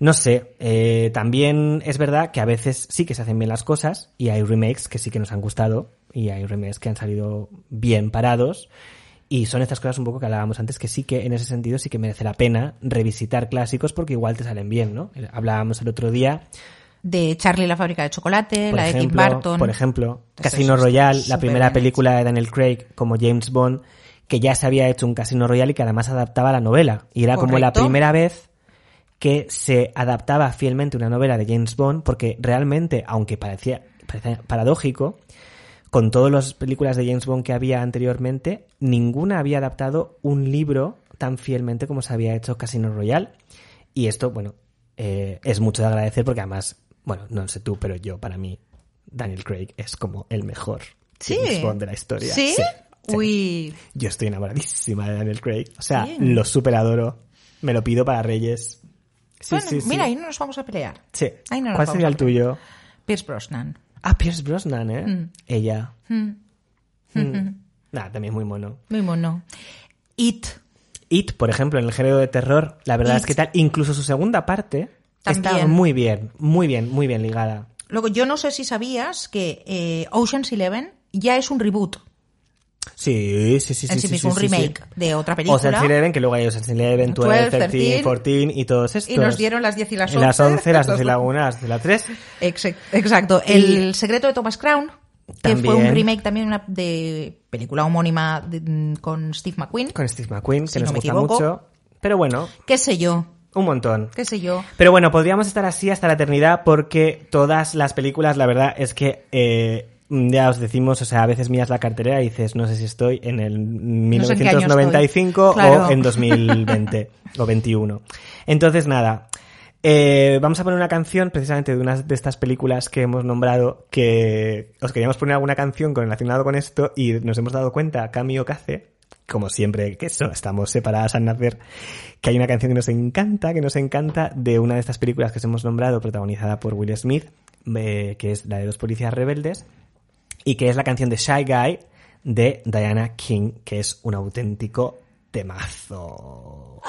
[0.00, 3.64] No sé, eh, también es verdad que a veces sí que se hacen bien las
[3.64, 6.96] cosas y hay remakes que sí que nos han gustado y hay remakes que han
[6.96, 8.70] salido bien parados
[9.28, 11.78] y son estas cosas un poco que hablábamos antes que sí que en ese sentido
[11.78, 15.10] sí que merece la pena revisitar clásicos porque igual te salen bien, ¿no?
[15.32, 16.48] Hablábamos el otro día
[17.02, 19.58] De Charlie la fábrica de chocolate, por la de Tim Burton.
[19.58, 23.82] Por ejemplo, Casino Royale, la primera película de Daniel Craig como James Bond,
[24.26, 27.06] que ya se había hecho un Casino Royale y que además adaptaba la novela.
[27.14, 28.48] Y era como la primera vez
[29.18, 35.18] que se adaptaba fielmente una novela de James Bond, porque realmente, aunque parecía, parecía paradójico,
[35.90, 40.98] con todas las películas de James Bond que había anteriormente, ninguna había adaptado un libro
[41.16, 43.30] tan fielmente como se había hecho Casino Royale.
[43.94, 44.54] Y esto, bueno,
[44.96, 46.76] eh, es mucho de agradecer porque además,
[47.08, 48.58] bueno, no sé tú, pero yo, para mí,
[49.06, 50.82] Daniel Craig es como el mejor
[51.18, 51.36] Sí.
[51.42, 52.32] James Bond de la historia.
[52.34, 52.54] ¿Sí?
[52.54, 52.62] sí.
[53.14, 55.64] Uy, Yo estoy enamoradísima de Daniel Craig.
[55.78, 57.18] O sea, lo super adoro.
[57.62, 58.82] Me lo pido para Reyes.
[59.40, 61.00] Sí, bueno, sí, mira, ahí no nos vamos a pelear.
[61.12, 61.26] Sí.
[61.50, 62.58] ahí no nos ¿Cuál vamos sería el tuyo?
[63.06, 63.78] Pierce Brosnan.
[64.02, 65.06] Ah, Pierce Brosnan, ¿eh?
[65.06, 65.30] Mm.
[65.46, 65.92] Ella.
[66.08, 66.30] Mm,
[67.14, 67.48] Mm.
[67.92, 68.76] Nah, también muy mono.
[68.90, 69.42] Muy mono.
[70.16, 70.46] It.
[71.08, 73.20] It, por ejemplo, en el género de terror, la verdad It.
[73.20, 74.90] es que tal, incluso su segunda parte
[75.30, 75.70] está También.
[75.70, 77.66] muy bien, muy bien, muy bien ligada.
[77.88, 81.96] Luego, yo no sé si sabías que eh, Ocean's Eleven ya es un reboot.
[82.94, 83.92] Sí, sí, sí, sí.
[83.92, 85.56] en sí, sí, mismo, sí, un sí, remake de otra película.
[85.56, 89.14] Ocean's Eleven, que luego hay Ocean's Eleven, 12, 12, 13, 13, 14 y todos estos.
[89.14, 90.26] Y nos dieron las 10 y las 11.
[90.26, 92.04] Las 11, las 12 y la 1, las 12 y la 3.
[92.40, 93.42] Ex- Exacto.
[93.46, 94.90] El secreto de Thomas Crown,
[95.26, 95.76] que fue También.
[95.76, 99.90] un remake también una- de película homónima de- con Steve McQueen.
[99.90, 101.34] Con Steve McQueen, que Si nos no me gusta equivoco.
[101.34, 101.62] mucho.
[102.00, 103.26] Pero bueno, ¿Qué sé yo?
[103.54, 104.10] Un montón.
[104.14, 104.64] ¿Qué sé yo?
[104.76, 108.94] Pero bueno, podríamos estar así hasta la eternidad porque todas las películas, la verdad es
[108.94, 112.66] que eh, ya os decimos, o sea, a veces miras la cartelera y dices, no
[112.66, 115.62] sé si estoy en el No sé en qué año 1995 estoy.
[115.62, 115.86] Claro.
[115.86, 118.02] o en 2020 o 21.
[118.46, 119.28] Entonces, nada.
[119.82, 123.86] eh, vamos a poner una canción precisamente de una de estas películas que hemos nombrado
[123.90, 128.10] que os queríamos poner alguna canción con relacionado con esto y nos hemos dado cuenta,
[128.10, 131.58] Cami Ocace, como siempre que eso, estamos separadas al nacer,
[132.20, 135.32] que hay una canción que nos encanta, que nos encanta, de una de estas películas
[135.32, 137.26] que os hemos nombrado, protagonizada por Will Smith,
[137.76, 139.66] eh, que es la de dos policías rebeldes,
[140.44, 141.78] y que es la canción de Shy Guy
[142.24, 144.98] de Diana King, que es un auténtico
[145.30, 146.80] temazo.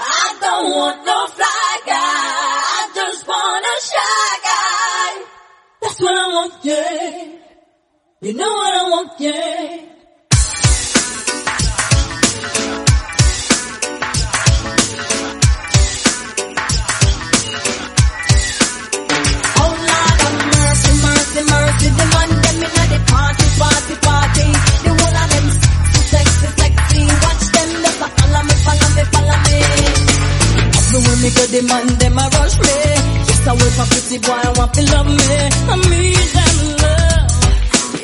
[9.20, 9.99] You.
[21.50, 22.70] the man inna
[23.10, 24.47] party, party, party.
[26.10, 27.02] Sexy, sexy.
[27.24, 29.58] Watch them, they follow me, follow me, follow me.
[31.20, 32.76] Me go, the man a rush me.
[33.50, 35.16] I wait for pretty boy, I want to love me.
[35.68, 36.16] I need
[36.80, 37.34] love.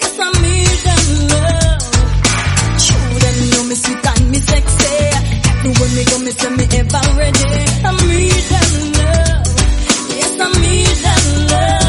[0.02, 0.84] Yes, I need
[1.32, 1.84] love.
[2.82, 4.93] Show them know me sweet and me sexy.
[5.64, 6.66] Me go, me me
[8.10, 8.50] need
[8.98, 9.48] love.
[10.18, 10.98] Yes, I need
[11.52, 11.84] love.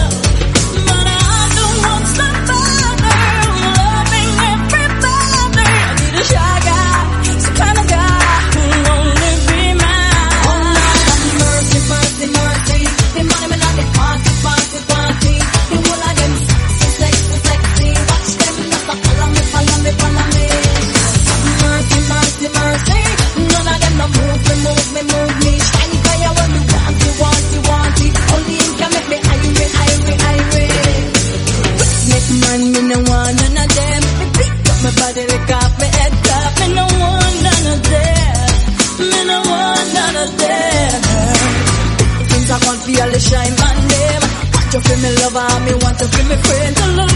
[42.86, 44.24] feel the shine my name.
[44.54, 47.15] Want to feel me lover, me want to feel me friend alone.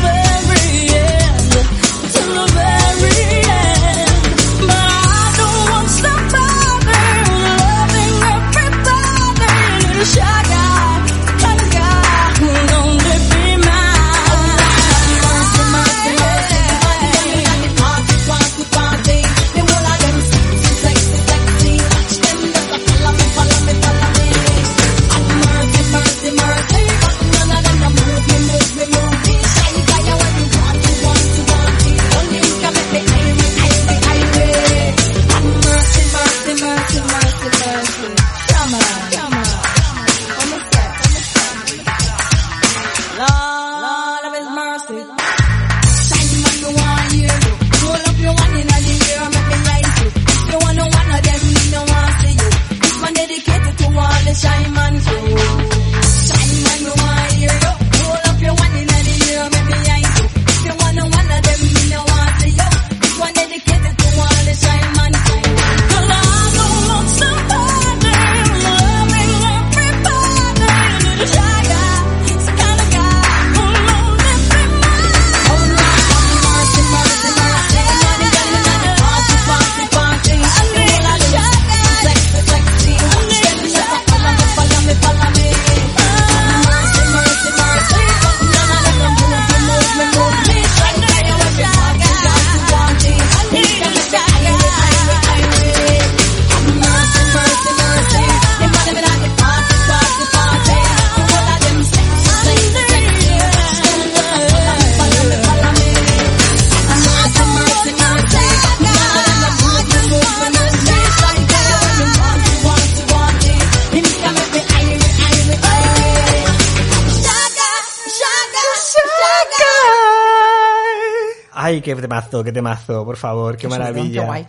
[122.11, 124.23] Temazo, qué temazo, por favor, qué, maravilla.
[124.23, 124.47] Qué guay.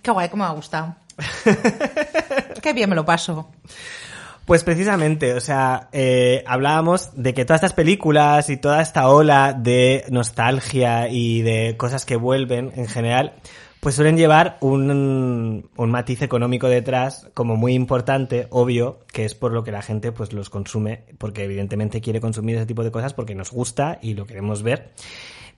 [0.00, 0.96] Qué guay, cómo me ha gustado.
[2.62, 3.50] qué bien me lo paso.
[4.46, 9.52] Pues precisamente, o sea, eh, hablábamos de que todas estas películas y toda esta ola
[9.52, 13.34] de nostalgia y de cosas que vuelven en general,
[13.80, 19.52] pues suelen llevar un, un matiz económico detrás como muy importante, obvio, que es por
[19.52, 23.14] lo que la gente pues los consume, porque evidentemente quiere consumir ese tipo de cosas
[23.14, 24.90] porque nos gusta y lo queremos ver.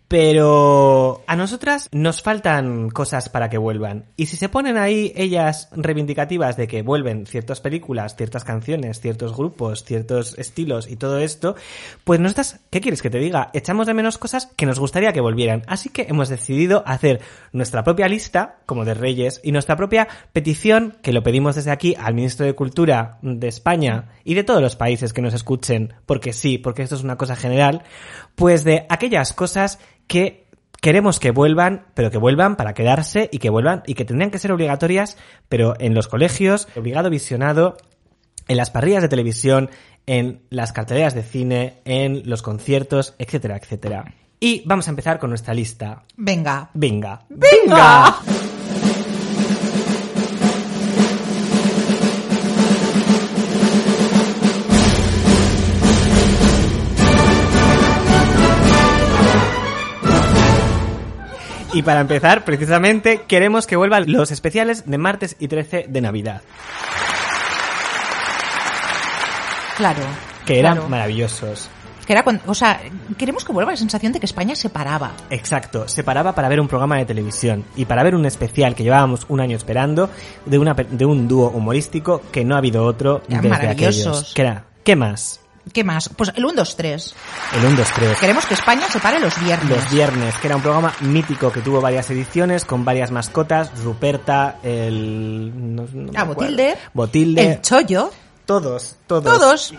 [0.08, 4.04] Pero a nosotras nos faltan cosas para que vuelvan.
[4.16, 9.34] Y si se ponen ahí ellas reivindicativas de que vuelven ciertas películas, ciertas canciones, ciertos
[9.34, 11.56] grupos, ciertos estilos y todo esto,
[12.04, 13.50] pues nosotras, ¿qué quieres que te diga?
[13.54, 15.62] Echamos de menos cosas que nos gustaría que volvieran.
[15.66, 17.20] Así que hemos decidido hacer
[17.52, 21.94] nuestra propia lista, como de Reyes, y nuestra propia petición, que lo pedimos desde aquí
[21.98, 26.32] al Ministro de Cultura de España y de todos los países que nos escuchen, porque
[26.32, 27.82] sí, porque esto es una cosa general,
[28.34, 30.46] pues de aquellas cosas que
[30.80, 34.38] queremos que vuelvan, pero que vuelvan para quedarse y que vuelvan y que tendrían que
[34.38, 35.16] ser obligatorias,
[35.48, 37.76] pero en los colegios, obligado visionado,
[38.48, 39.70] en las parrillas de televisión,
[40.06, 44.14] en las carteleras de cine, en los conciertos, etcétera, etcétera.
[44.40, 46.04] Y vamos a empezar con nuestra lista.
[46.16, 46.70] Venga.
[46.74, 47.24] Venga.
[47.30, 48.18] ¡Venga!
[61.74, 66.40] Y para empezar, precisamente, queremos que vuelvan los especiales de martes y 13 de Navidad,
[69.76, 70.02] Claro.
[70.46, 70.88] que eran claro.
[70.88, 71.68] maravillosos.
[72.06, 72.80] Que era cuando, o sea,
[73.16, 75.12] queremos que vuelva la sensación de que España se paraba.
[75.30, 78.82] Exacto, se paraba para ver un programa de televisión y para ver un especial que
[78.82, 80.10] llevábamos un año esperando
[80.44, 84.06] de, una, de un dúo humorístico que no ha habido otro Eran desde maravillosos.
[84.06, 84.34] aquellos.
[84.34, 84.64] ¿Qué era?
[84.84, 85.40] ¿Qué más?
[85.72, 86.10] ¿Qué más?
[86.10, 87.14] Pues el 1, 2, 3.
[87.56, 88.18] El 1, 2, 3.
[88.18, 89.68] Queremos que España se pare los viernes.
[89.70, 94.58] Los viernes, que era un programa mítico que tuvo varias ediciones con varias mascotas, Ruperta,
[94.62, 95.50] el...
[95.74, 96.24] no- Ah.
[96.24, 96.76] Botilde.
[96.92, 97.52] Botilde.
[97.52, 98.10] El chollo.
[98.46, 99.24] Todos, todos.
[99.38, 99.74] Todos.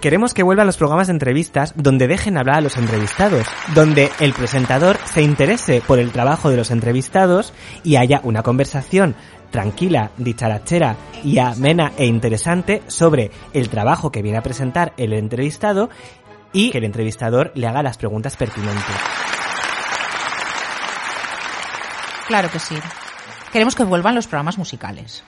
[0.00, 4.34] Queremos que vuelvan los programas de entrevistas donde dejen hablar a los entrevistados, donde el
[4.34, 9.14] presentador se interese por el trabajo de los entrevistados y haya una conversación
[9.54, 15.90] tranquila, dicharachera y amena e interesante sobre el trabajo que viene a presentar el entrevistado
[16.52, 18.96] y que el entrevistador le haga las preguntas pertinentes.
[22.26, 22.74] Claro que sí.
[23.52, 25.22] Queremos que vuelvan los programas musicales.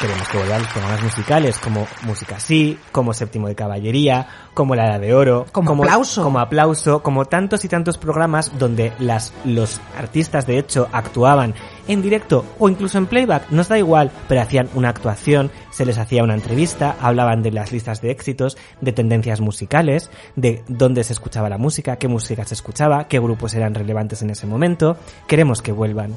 [0.00, 4.86] Queremos que vuelvan los programas musicales como Música Sí, como Séptimo de Caballería, como La
[4.86, 6.22] Edad de Oro, Como Aplauso.
[6.22, 11.54] como Aplauso, como tantos y tantos programas donde las, los artistas de hecho actuaban
[11.86, 15.98] en directo o incluso en playback, nos da igual, pero hacían una actuación, se les
[15.98, 21.12] hacía una entrevista, hablaban de las listas de éxitos, de tendencias musicales, de dónde se
[21.12, 24.96] escuchaba la música, qué música se escuchaba, qué grupos eran relevantes en ese momento.
[25.26, 26.16] Queremos que vuelvan.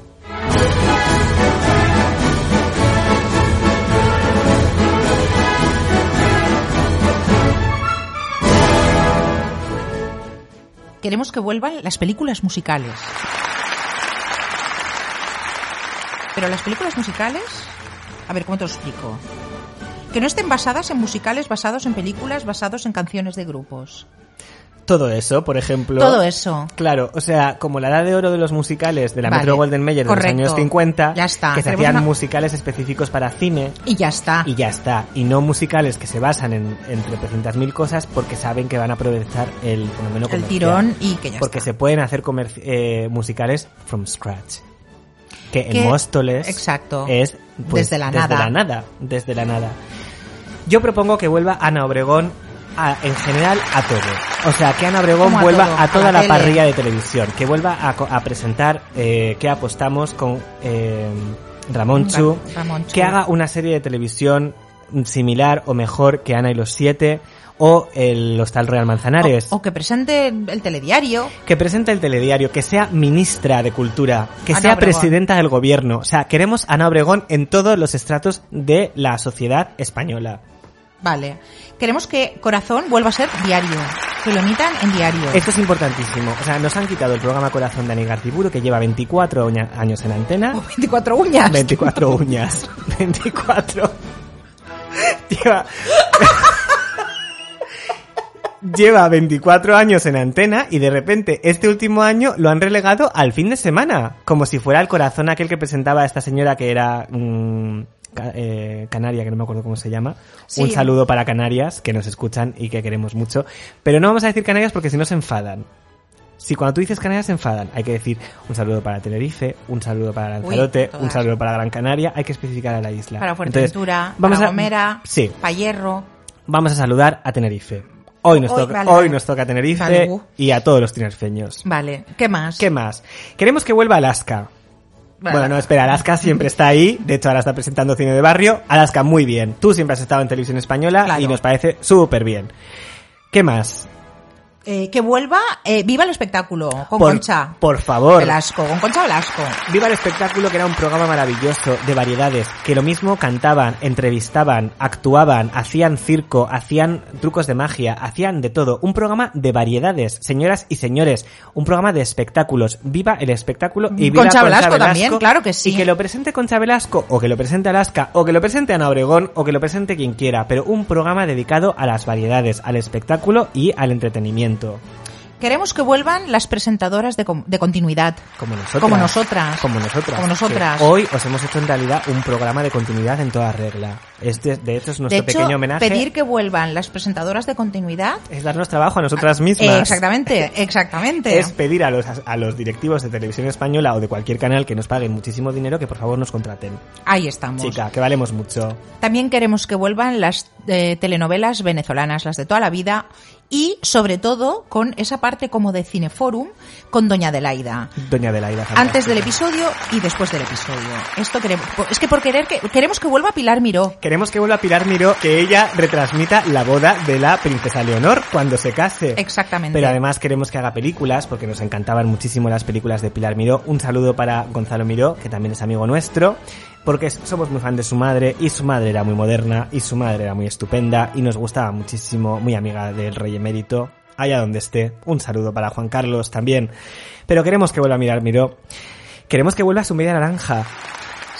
[11.03, 12.93] Queremos que vuelvan las películas musicales.
[16.34, 17.43] Pero las películas musicales,
[18.30, 19.19] a ver, ¿cómo te lo explico?
[20.13, 24.07] Que no estén basadas en musicales, basados en películas, basados en canciones de grupos.
[24.85, 25.99] Todo eso, por ejemplo.
[26.01, 26.68] Todo eso.
[26.76, 29.55] Claro, o sea, como la edad de oro de los musicales de la Vale, Metro
[29.55, 33.30] Golden Mayer de los años 50, Ya está, que se hacían una- musicales específicos para
[33.30, 34.43] cine Y ya está.
[34.45, 38.35] y ya está, y no musicales que se basan en, en tropecientas mil cosas porque
[38.35, 40.47] saben que van a aprovechar el fenómeno El comercial.
[40.49, 41.72] tirón y que ya Porque está.
[41.72, 42.22] se pueden hacer
[42.57, 44.55] eh, musicales from scratch.
[45.53, 47.05] Que Que- en Móstoles exacto.
[47.07, 47.38] es
[47.69, 48.38] pues, Desde la desde nada.
[48.45, 49.69] la nada, desde la nada.
[50.68, 52.31] Yo propongo que vuelva Ana Obregón
[52.77, 54.49] a- en general a todo.
[54.49, 55.75] O sea, que Ana Obregón ¿Cómo a vuelva todo?
[55.77, 60.13] a A toda la parrilla de televisión, que vuelva a, a presentar eh, que apostamos
[60.13, 61.07] con eh,
[61.71, 62.91] Ramonchu, Ra- Ramonchu.
[62.93, 64.53] que haga una serie de televisión
[65.05, 67.19] similar o mejor que Ana y los siete
[67.59, 69.51] o el Hostal Real Manzanares.
[69.51, 71.29] O, o que presente el telediario.
[71.45, 74.91] Que presente el telediario, que sea ministra de Cultura, que Ana sea Obregón.
[74.99, 75.99] presidenta del gobierno.
[75.99, 80.41] O sea, queremos a Ana Obregón en todos los estratos de la sociedad española.
[81.01, 81.37] Vale.
[81.84, 83.76] Queremos que Corazón vuelva a ser diario.
[84.23, 85.31] Que lo emitan en diario.
[85.34, 86.34] Esto es importantísimo.
[86.39, 89.68] O sea, nos han quitado el programa Corazón de Ani Gartiburu, que lleva 24 uña-
[89.77, 90.53] años en antena.
[90.55, 91.51] O 24 uñas.
[91.51, 92.69] 24 uñas.
[92.99, 93.91] 24.
[95.27, 95.65] Lleva.
[98.77, 103.34] Lleva 24 años en antena y de repente este último año lo han relegado al
[103.34, 104.15] fin de semana.
[104.23, 107.07] Como si fuera el corazón aquel que presentaba a esta señora que era.
[107.10, 107.81] mm,
[108.35, 110.15] eh, canaria, que no me acuerdo cómo se llama.
[110.48, 110.61] Sí.
[110.61, 113.45] Un saludo para Canarias, que nos escuchan y que queremos mucho.
[113.84, 115.65] Pero no vamos a decir Canarias porque si no se enfadan.
[116.38, 118.18] Si cuando tú dices Canarias se enfadan, hay que decir
[118.49, 122.34] un saludo para Tenerife, un saludo para Lanzarote, un saludo para Gran Canaria, hay que
[122.34, 123.19] especificar a la isla.
[123.19, 126.03] Para Entonces, Fuerteventura, vamos para a- Gomera, Sí, para Hierro.
[126.48, 127.84] vamos a saludar a Tenerife.
[128.23, 129.10] Hoy nos, Hoy, toca, vale, hoy vale.
[129.10, 131.61] nos toca Tenerife Vale, y a todos los tinerfeños.
[131.65, 132.57] Vale, ¿qué más?
[132.57, 133.03] ¿Qué más?
[133.38, 134.49] Queremos que vuelva Alaska.
[135.31, 136.99] Bueno, no, espera, Alaska siempre está ahí.
[137.05, 138.61] De hecho, ahora está presentando cine de barrio.
[138.67, 139.55] Alaska, muy bien.
[139.59, 141.21] Tú siempre has estado en televisión española Claro.
[141.21, 142.51] y nos parece súper bien.
[143.31, 143.87] ¿Qué más?
[144.65, 148.19] Eh, que vuelva, eh, viva el espectáculo, con por, Concha Por favor.
[148.19, 149.41] Velasco, con Concha Velasco.
[149.73, 154.72] Viva el espectáculo, que era un programa maravilloso de variedades, que lo mismo cantaban, entrevistaban,
[154.80, 158.80] actuaban, hacían circo, hacían trucos de magia, hacían de todo.
[158.81, 161.26] Un programa de variedades, señoras y señores.
[161.53, 162.80] Un programa de espectáculos.
[162.84, 165.72] Viva el espectáculo y viva Concha Velasco también, claro que sí.
[165.72, 168.73] Y que lo presente Concha Velasco, o que lo presente Alaska, o que lo presente
[168.73, 170.48] Ana Obregón, o que lo presente quien quiera.
[170.48, 174.52] Pero un programa dedicado a las variedades, al espectáculo y al entretenimiento.
[175.39, 178.15] Queremos que vuelvan las presentadoras de, com- de continuidad.
[178.39, 178.81] Como nosotras.
[178.81, 179.59] Como nosotras.
[179.59, 180.15] Como nosotras.
[180.15, 180.77] Como nosotras.
[180.80, 183.99] Que Hoy os hemos hecho en realidad un programa de continuidad en toda regla.
[184.21, 185.89] Este, de hecho, es nuestro de hecho, pequeño homenaje.
[185.89, 188.19] pedir que vuelvan las presentadoras de continuidad.
[188.30, 189.67] Es darnos trabajo a nosotras mismas.
[189.75, 191.38] Eh, exactamente, exactamente.
[191.38, 194.75] Es pedir a los, a los directivos de televisión española o de cualquier canal que
[194.75, 196.80] nos paguen muchísimo dinero que por favor nos contraten.
[197.03, 197.61] Ahí estamos.
[197.63, 198.77] Chica, que valemos mucho.
[199.01, 203.07] También queremos que vuelvan las eh, telenovelas venezolanas, las de toda la vida,
[203.53, 206.47] y sobre todo con esa parte como de Cineforum
[206.89, 207.88] con Doña Adelaida.
[208.09, 208.65] Doña Adelaida.
[208.75, 209.47] Antes del fantástica.
[209.47, 210.89] episodio y después del episodio.
[211.17, 211.63] Esto queremos.
[211.91, 213.93] Es que por querer que queremos que vuelva Pilar Miró.
[214.01, 218.57] Queremos que vuelva Pilar Miró, que ella retransmita la boda de la princesa Leonor cuando
[218.57, 219.13] se case.
[219.17, 219.77] Exactamente.
[219.77, 223.61] Pero además queremos que haga películas, porque nos encantaban muchísimo las películas de Pilar Miró.
[223.67, 226.38] Un saludo para Gonzalo Miró, que también es amigo nuestro,
[226.84, 229.95] porque somos muy fan de su madre, y su madre era muy moderna, y su
[229.95, 234.60] madre era muy estupenda, y nos gustaba muchísimo, muy amiga del rey emérito, allá donde
[234.60, 234.93] esté.
[235.05, 236.69] Un saludo para Juan Carlos también.
[237.26, 238.57] Pero queremos que vuelva a mirar Miró.
[239.27, 240.65] Queremos que vuelva a su media naranja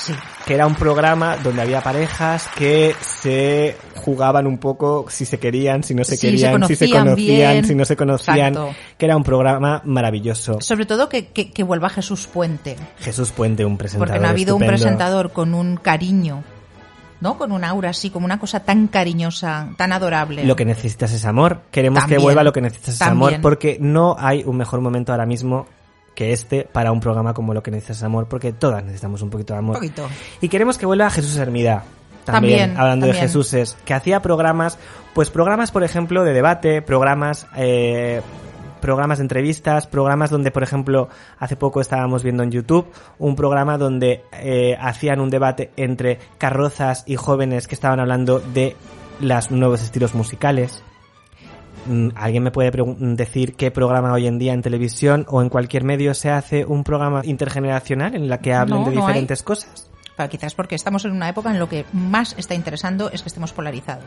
[0.06, 0.14] Sí.
[0.46, 5.84] que era un programa donde había parejas que se jugaban un poco si se querían,
[5.84, 7.66] si no se querían, si se conocían bien.
[7.66, 8.76] si no se conocían, Exacto.
[8.98, 10.60] que era un programa maravilloso.
[10.60, 12.76] Sobre todo que, que, que vuelva Jesús Puente.
[13.00, 16.44] Jesús Puente, un presentador Porque no ha habido un presentador con un cariño,
[17.22, 17.38] ¿no?
[17.38, 20.44] Con un aura así, como una cosa tan cariñosa, tan adorable.
[20.44, 21.62] Lo que necesitas es amor.
[21.72, 22.20] Queremos También.
[22.20, 25.66] que vuelva lo que necesitas es amor, porque no hay un mejor momento ahora mismo
[26.16, 29.30] que este para un programa como lo que necesitas es amor, porque todas necesitamos un
[29.30, 29.76] poquito de amor.
[29.78, 30.08] Un poquito.
[30.42, 31.84] Y queremos que vuelva Jesús Hermida.
[32.26, 33.28] También, También, hablando de también.
[33.28, 34.78] Jesuses, que hacía programas,
[35.14, 38.22] pues programas, por ejemplo, de debate, programas, eh,
[38.80, 42.88] programas de entrevistas, programas donde, por ejemplo, hace poco estábamos viendo en YouTube
[43.20, 48.76] un programa donde eh, hacían un debate entre carrozas y jóvenes que estaban hablando de
[49.20, 50.84] los nuevos estilos musicales.
[51.86, 55.50] Mm, ¿Alguien me puede pregun- decir qué programa hoy en día en televisión o en
[55.50, 59.44] cualquier medio se hace un programa intergeneracional en la que hablen No, de no diferentes
[59.44, 59.90] cosas?
[60.16, 63.30] Pero quizás porque estamos en una época en lo que más está interesando es que
[63.30, 64.06] estemos polarizados.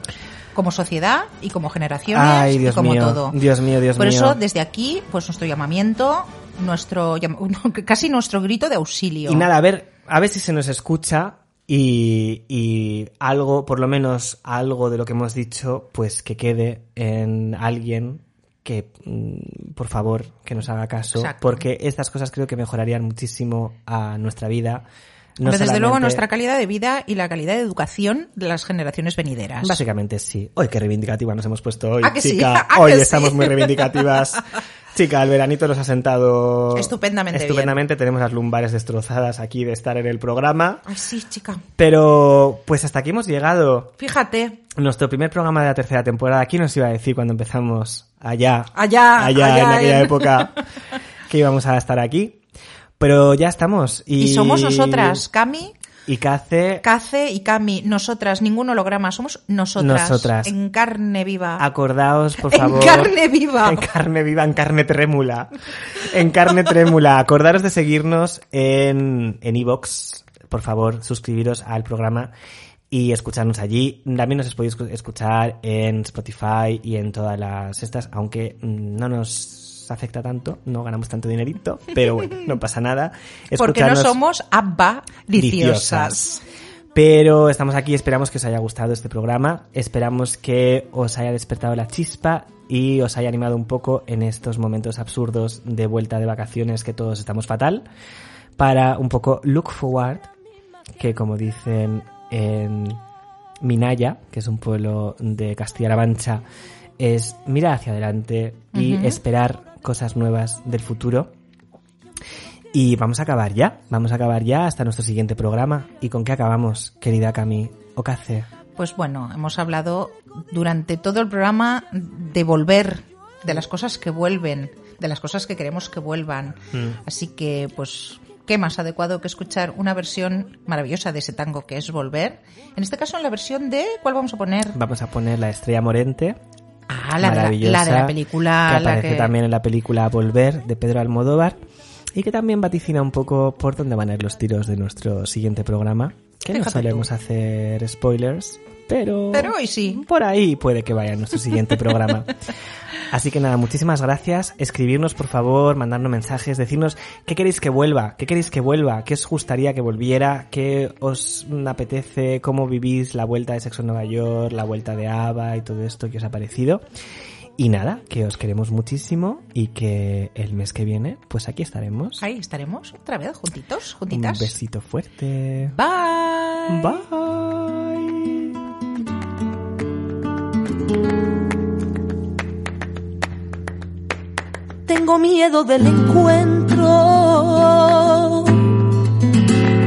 [0.55, 3.03] Como sociedad y como generaciones Ay, Dios y como mío.
[3.05, 3.31] todo.
[3.35, 4.15] Dios mío, Dios Por mío.
[4.16, 6.24] eso, desde aquí, pues nuestro llamamiento,
[6.65, 7.16] nuestro
[7.85, 9.32] casi nuestro grito de auxilio.
[9.32, 11.35] Y nada, a ver, a ver si se nos escucha
[11.67, 16.83] y, y algo, por lo menos algo de lo que hemos dicho, pues que quede
[16.95, 18.21] en alguien
[18.63, 21.41] que, mm, por favor, que nos haga caso, Exacto.
[21.41, 24.85] porque estas cosas creo que mejorarían muchísimo a nuestra vida.
[25.39, 28.65] No Hombre, desde luego nuestra calidad de vida y la calidad de educación de las
[28.65, 29.69] generaciones venideras.
[29.69, 30.51] Básicamente sí.
[30.55, 32.61] Hoy qué reivindicativa nos hemos puesto hoy, chica.
[32.61, 33.01] ¿A que Hoy sí?
[33.03, 34.43] estamos muy reivindicativas.
[34.97, 37.48] Chica, el veranito nos ha sentado Estupendamente bien.
[37.48, 40.81] Estupendamente, tenemos las lumbares destrozadas aquí de estar en el programa.
[40.86, 41.56] Ay, sí, chica.
[41.77, 43.93] Pero, pues hasta aquí hemos llegado.
[43.98, 44.62] Fíjate.
[44.77, 46.44] Nuestro primer programa de la tercera temporada.
[46.47, 48.64] ¿Quién nos iba a decir cuando empezamos allá?
[48.74, 50.51] Allá, Allá, allá en aquella en- época
[51.31, 52.40] que íbamos a estar aquí.
[52.98, 54.02] Pero ya estamos.
[54.06, 55.74] Y, Y somos nosotras, Cami,
[56.07, 57.83] Y Cace, Cace y Cami.
[57.85, 60.09] Nosotras, ningún holograma, somos nosotras.
[60.09, 60.47] Nosotras.
[60.47, 61.65] En carne viva.
[61.65, 62.85] acordaos, por En favor.
[62.85, 63.69] carne viva.
[63.70, 65.51] En carne viva, en carne trémula.
[66.15, 67.19] En carne trémula.
[67.19, 70.23] Acordaros de seguirnos en en iVoox.
[70.49, 72.31] por favor, suscribiros al programa
[72.89, 74.03] y escucharnos allí.
[74.05, 79.66] También nos podéis escu- escuchar en Spotify y en todas las estas, aunque no nos
[79.91, 83.13] afecta tanto, no ganamos tanto dinerito, pero bueno, no pasa nada.
[83.57, 84.45] Porque no somos
[85.27, 86.43] liciosas.
[86.95, 91.77] Pero estamos aquí, esperamos que os haya gustado este programa, esperamos que os haya despertado
[91.77, 96.25] la chispa y os haya animado un poco en estos momentos absurdos de vuelta de
[96.25, 97.85] vacaciones que todos estamos fatal,
[98.57, 100.21] para un poco look forward,
[100.99, 102.89] que como dicen en
[103.61, 106.43] Minaya, que es un pueblo de Castilla-La Mancha,
[106.99, 111.33] es mirar hacia adelante y esperar cosas nuevas del futuro.
[112.73, 115.87] Y vamos a acabar ya, vamos a acabar ya hasta nuestro siguiente programa.
[116.01, 118.45] ¿Y con qué acabamos, querida Cami Ocace?
[118.77, 120.11] Pues bueno, hemos hablado
[120.51, 123.05] durante todo el programa de volver,
[123.45, 126.57] de las cosas que vuelven, de las cosas que queremos que vuelvan.
[127.07, 131.77] Así que, pues, qué más adecuado que escuchar una versión maravillosa de ese tango que
[131.77, 132.41] es Volver.
[132.77, 134.73] En este caso, en la versión de, ¿cuál vamos a poner?
[134.75, 136.35] Vamos a poner la estrella morente.
[136.89, 138.75] Ah, la, de la, maravillosa, la de la película.
[138.79, 141.57] que la aparece que- también en la película Volver de Pedro Almodóvar
[142.15, 145.27] y que también vaticina un poco por dónde van a ir los tiros de nuestro
[145.27, 146.15] siguiente programa.
[146.45, 147.15] Que no solemos tú.
[147.15, 150.03] hacer spoilers, pero, Pero hoy sí.
[150.07, 152.25] por ahí puede que vaya nuestro siguiente programa.
[153.13, 154.55] Así que nada, muchísimas gracias.
[154.59, 159.15] Escribirnos, por favor, mandarnos mensajes, decirnos qué queréis que vuelva, qué queréis que vuelva, qué
[159.15, 164.05] os gustaría que volviera, qué os apetece, cómo vivís la vuelta de Sexo en Nueva
[164.05, 166.81] York, la vuelta de ABBA y todo esto que os ha parecido.
[167.59, 172.23] Y nada, que os queremos muchísimo y que el mes que viene, pues aquí estaremos.
[172.23, 174.41] Ahí estaremos otra vez, juntitos, Un juntitas.
[174.41, 175.71] besito fuerte.
[175.77, 176.83] Bye.
[176.83, 177.86] Bye.
[184.86, 186.86] Tengo miedo del encuentro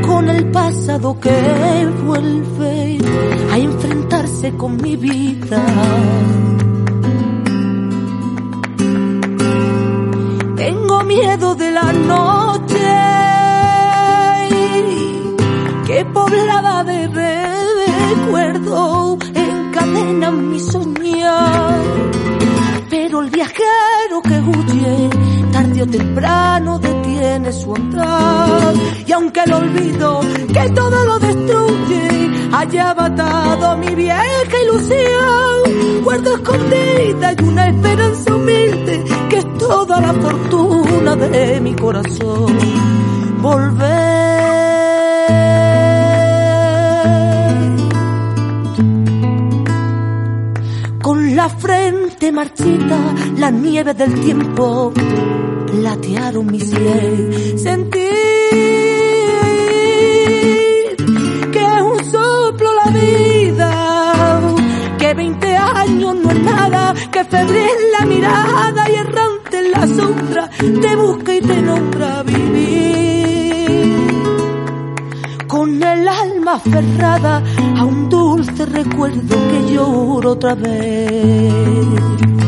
[0.07, 2.99] con el pasado que vuelve
[3.51, 5.65] a enfrentarse con mi vida.
[10.55, 12.89] Tengo miedo de la noche
[15.87, 19.17] que poblada de recuerdo
[19.79, 21.79] encadena mi soñar.
[22.89, 25.09] Pero el viajero que huye,
[25.51, 28.73] tarde o temprano detiene su andar.
[29.05, 30.21] Y aunque el olvido
[30.53, 39.03] que todo lo destruye, haya matado mi vieja ilusión, guardo escondida y una esperanza humilde
[39.29, 42.57] que es toda la fortuna de mi corazón.
[43.41, 44.08] Volver
[51.39, 52.99] la frente marchita,
[53.37, 54.91] la nieve del tiempo
[55.71, 57.61] platearon mis pies.
[57.63, 58.11] Sentir
[61.53, 63.71] que es un soplo la vida,
[64.97, 70.49] que 20 años no es nada, que febril la mirada y errante en la sombra
[70.59, 73.08] te busca y te nombra vivir
[75.83, 77.41] el alma aferrada
[77.77, 82.38] a un dulce recuerdo que lloro otra vez.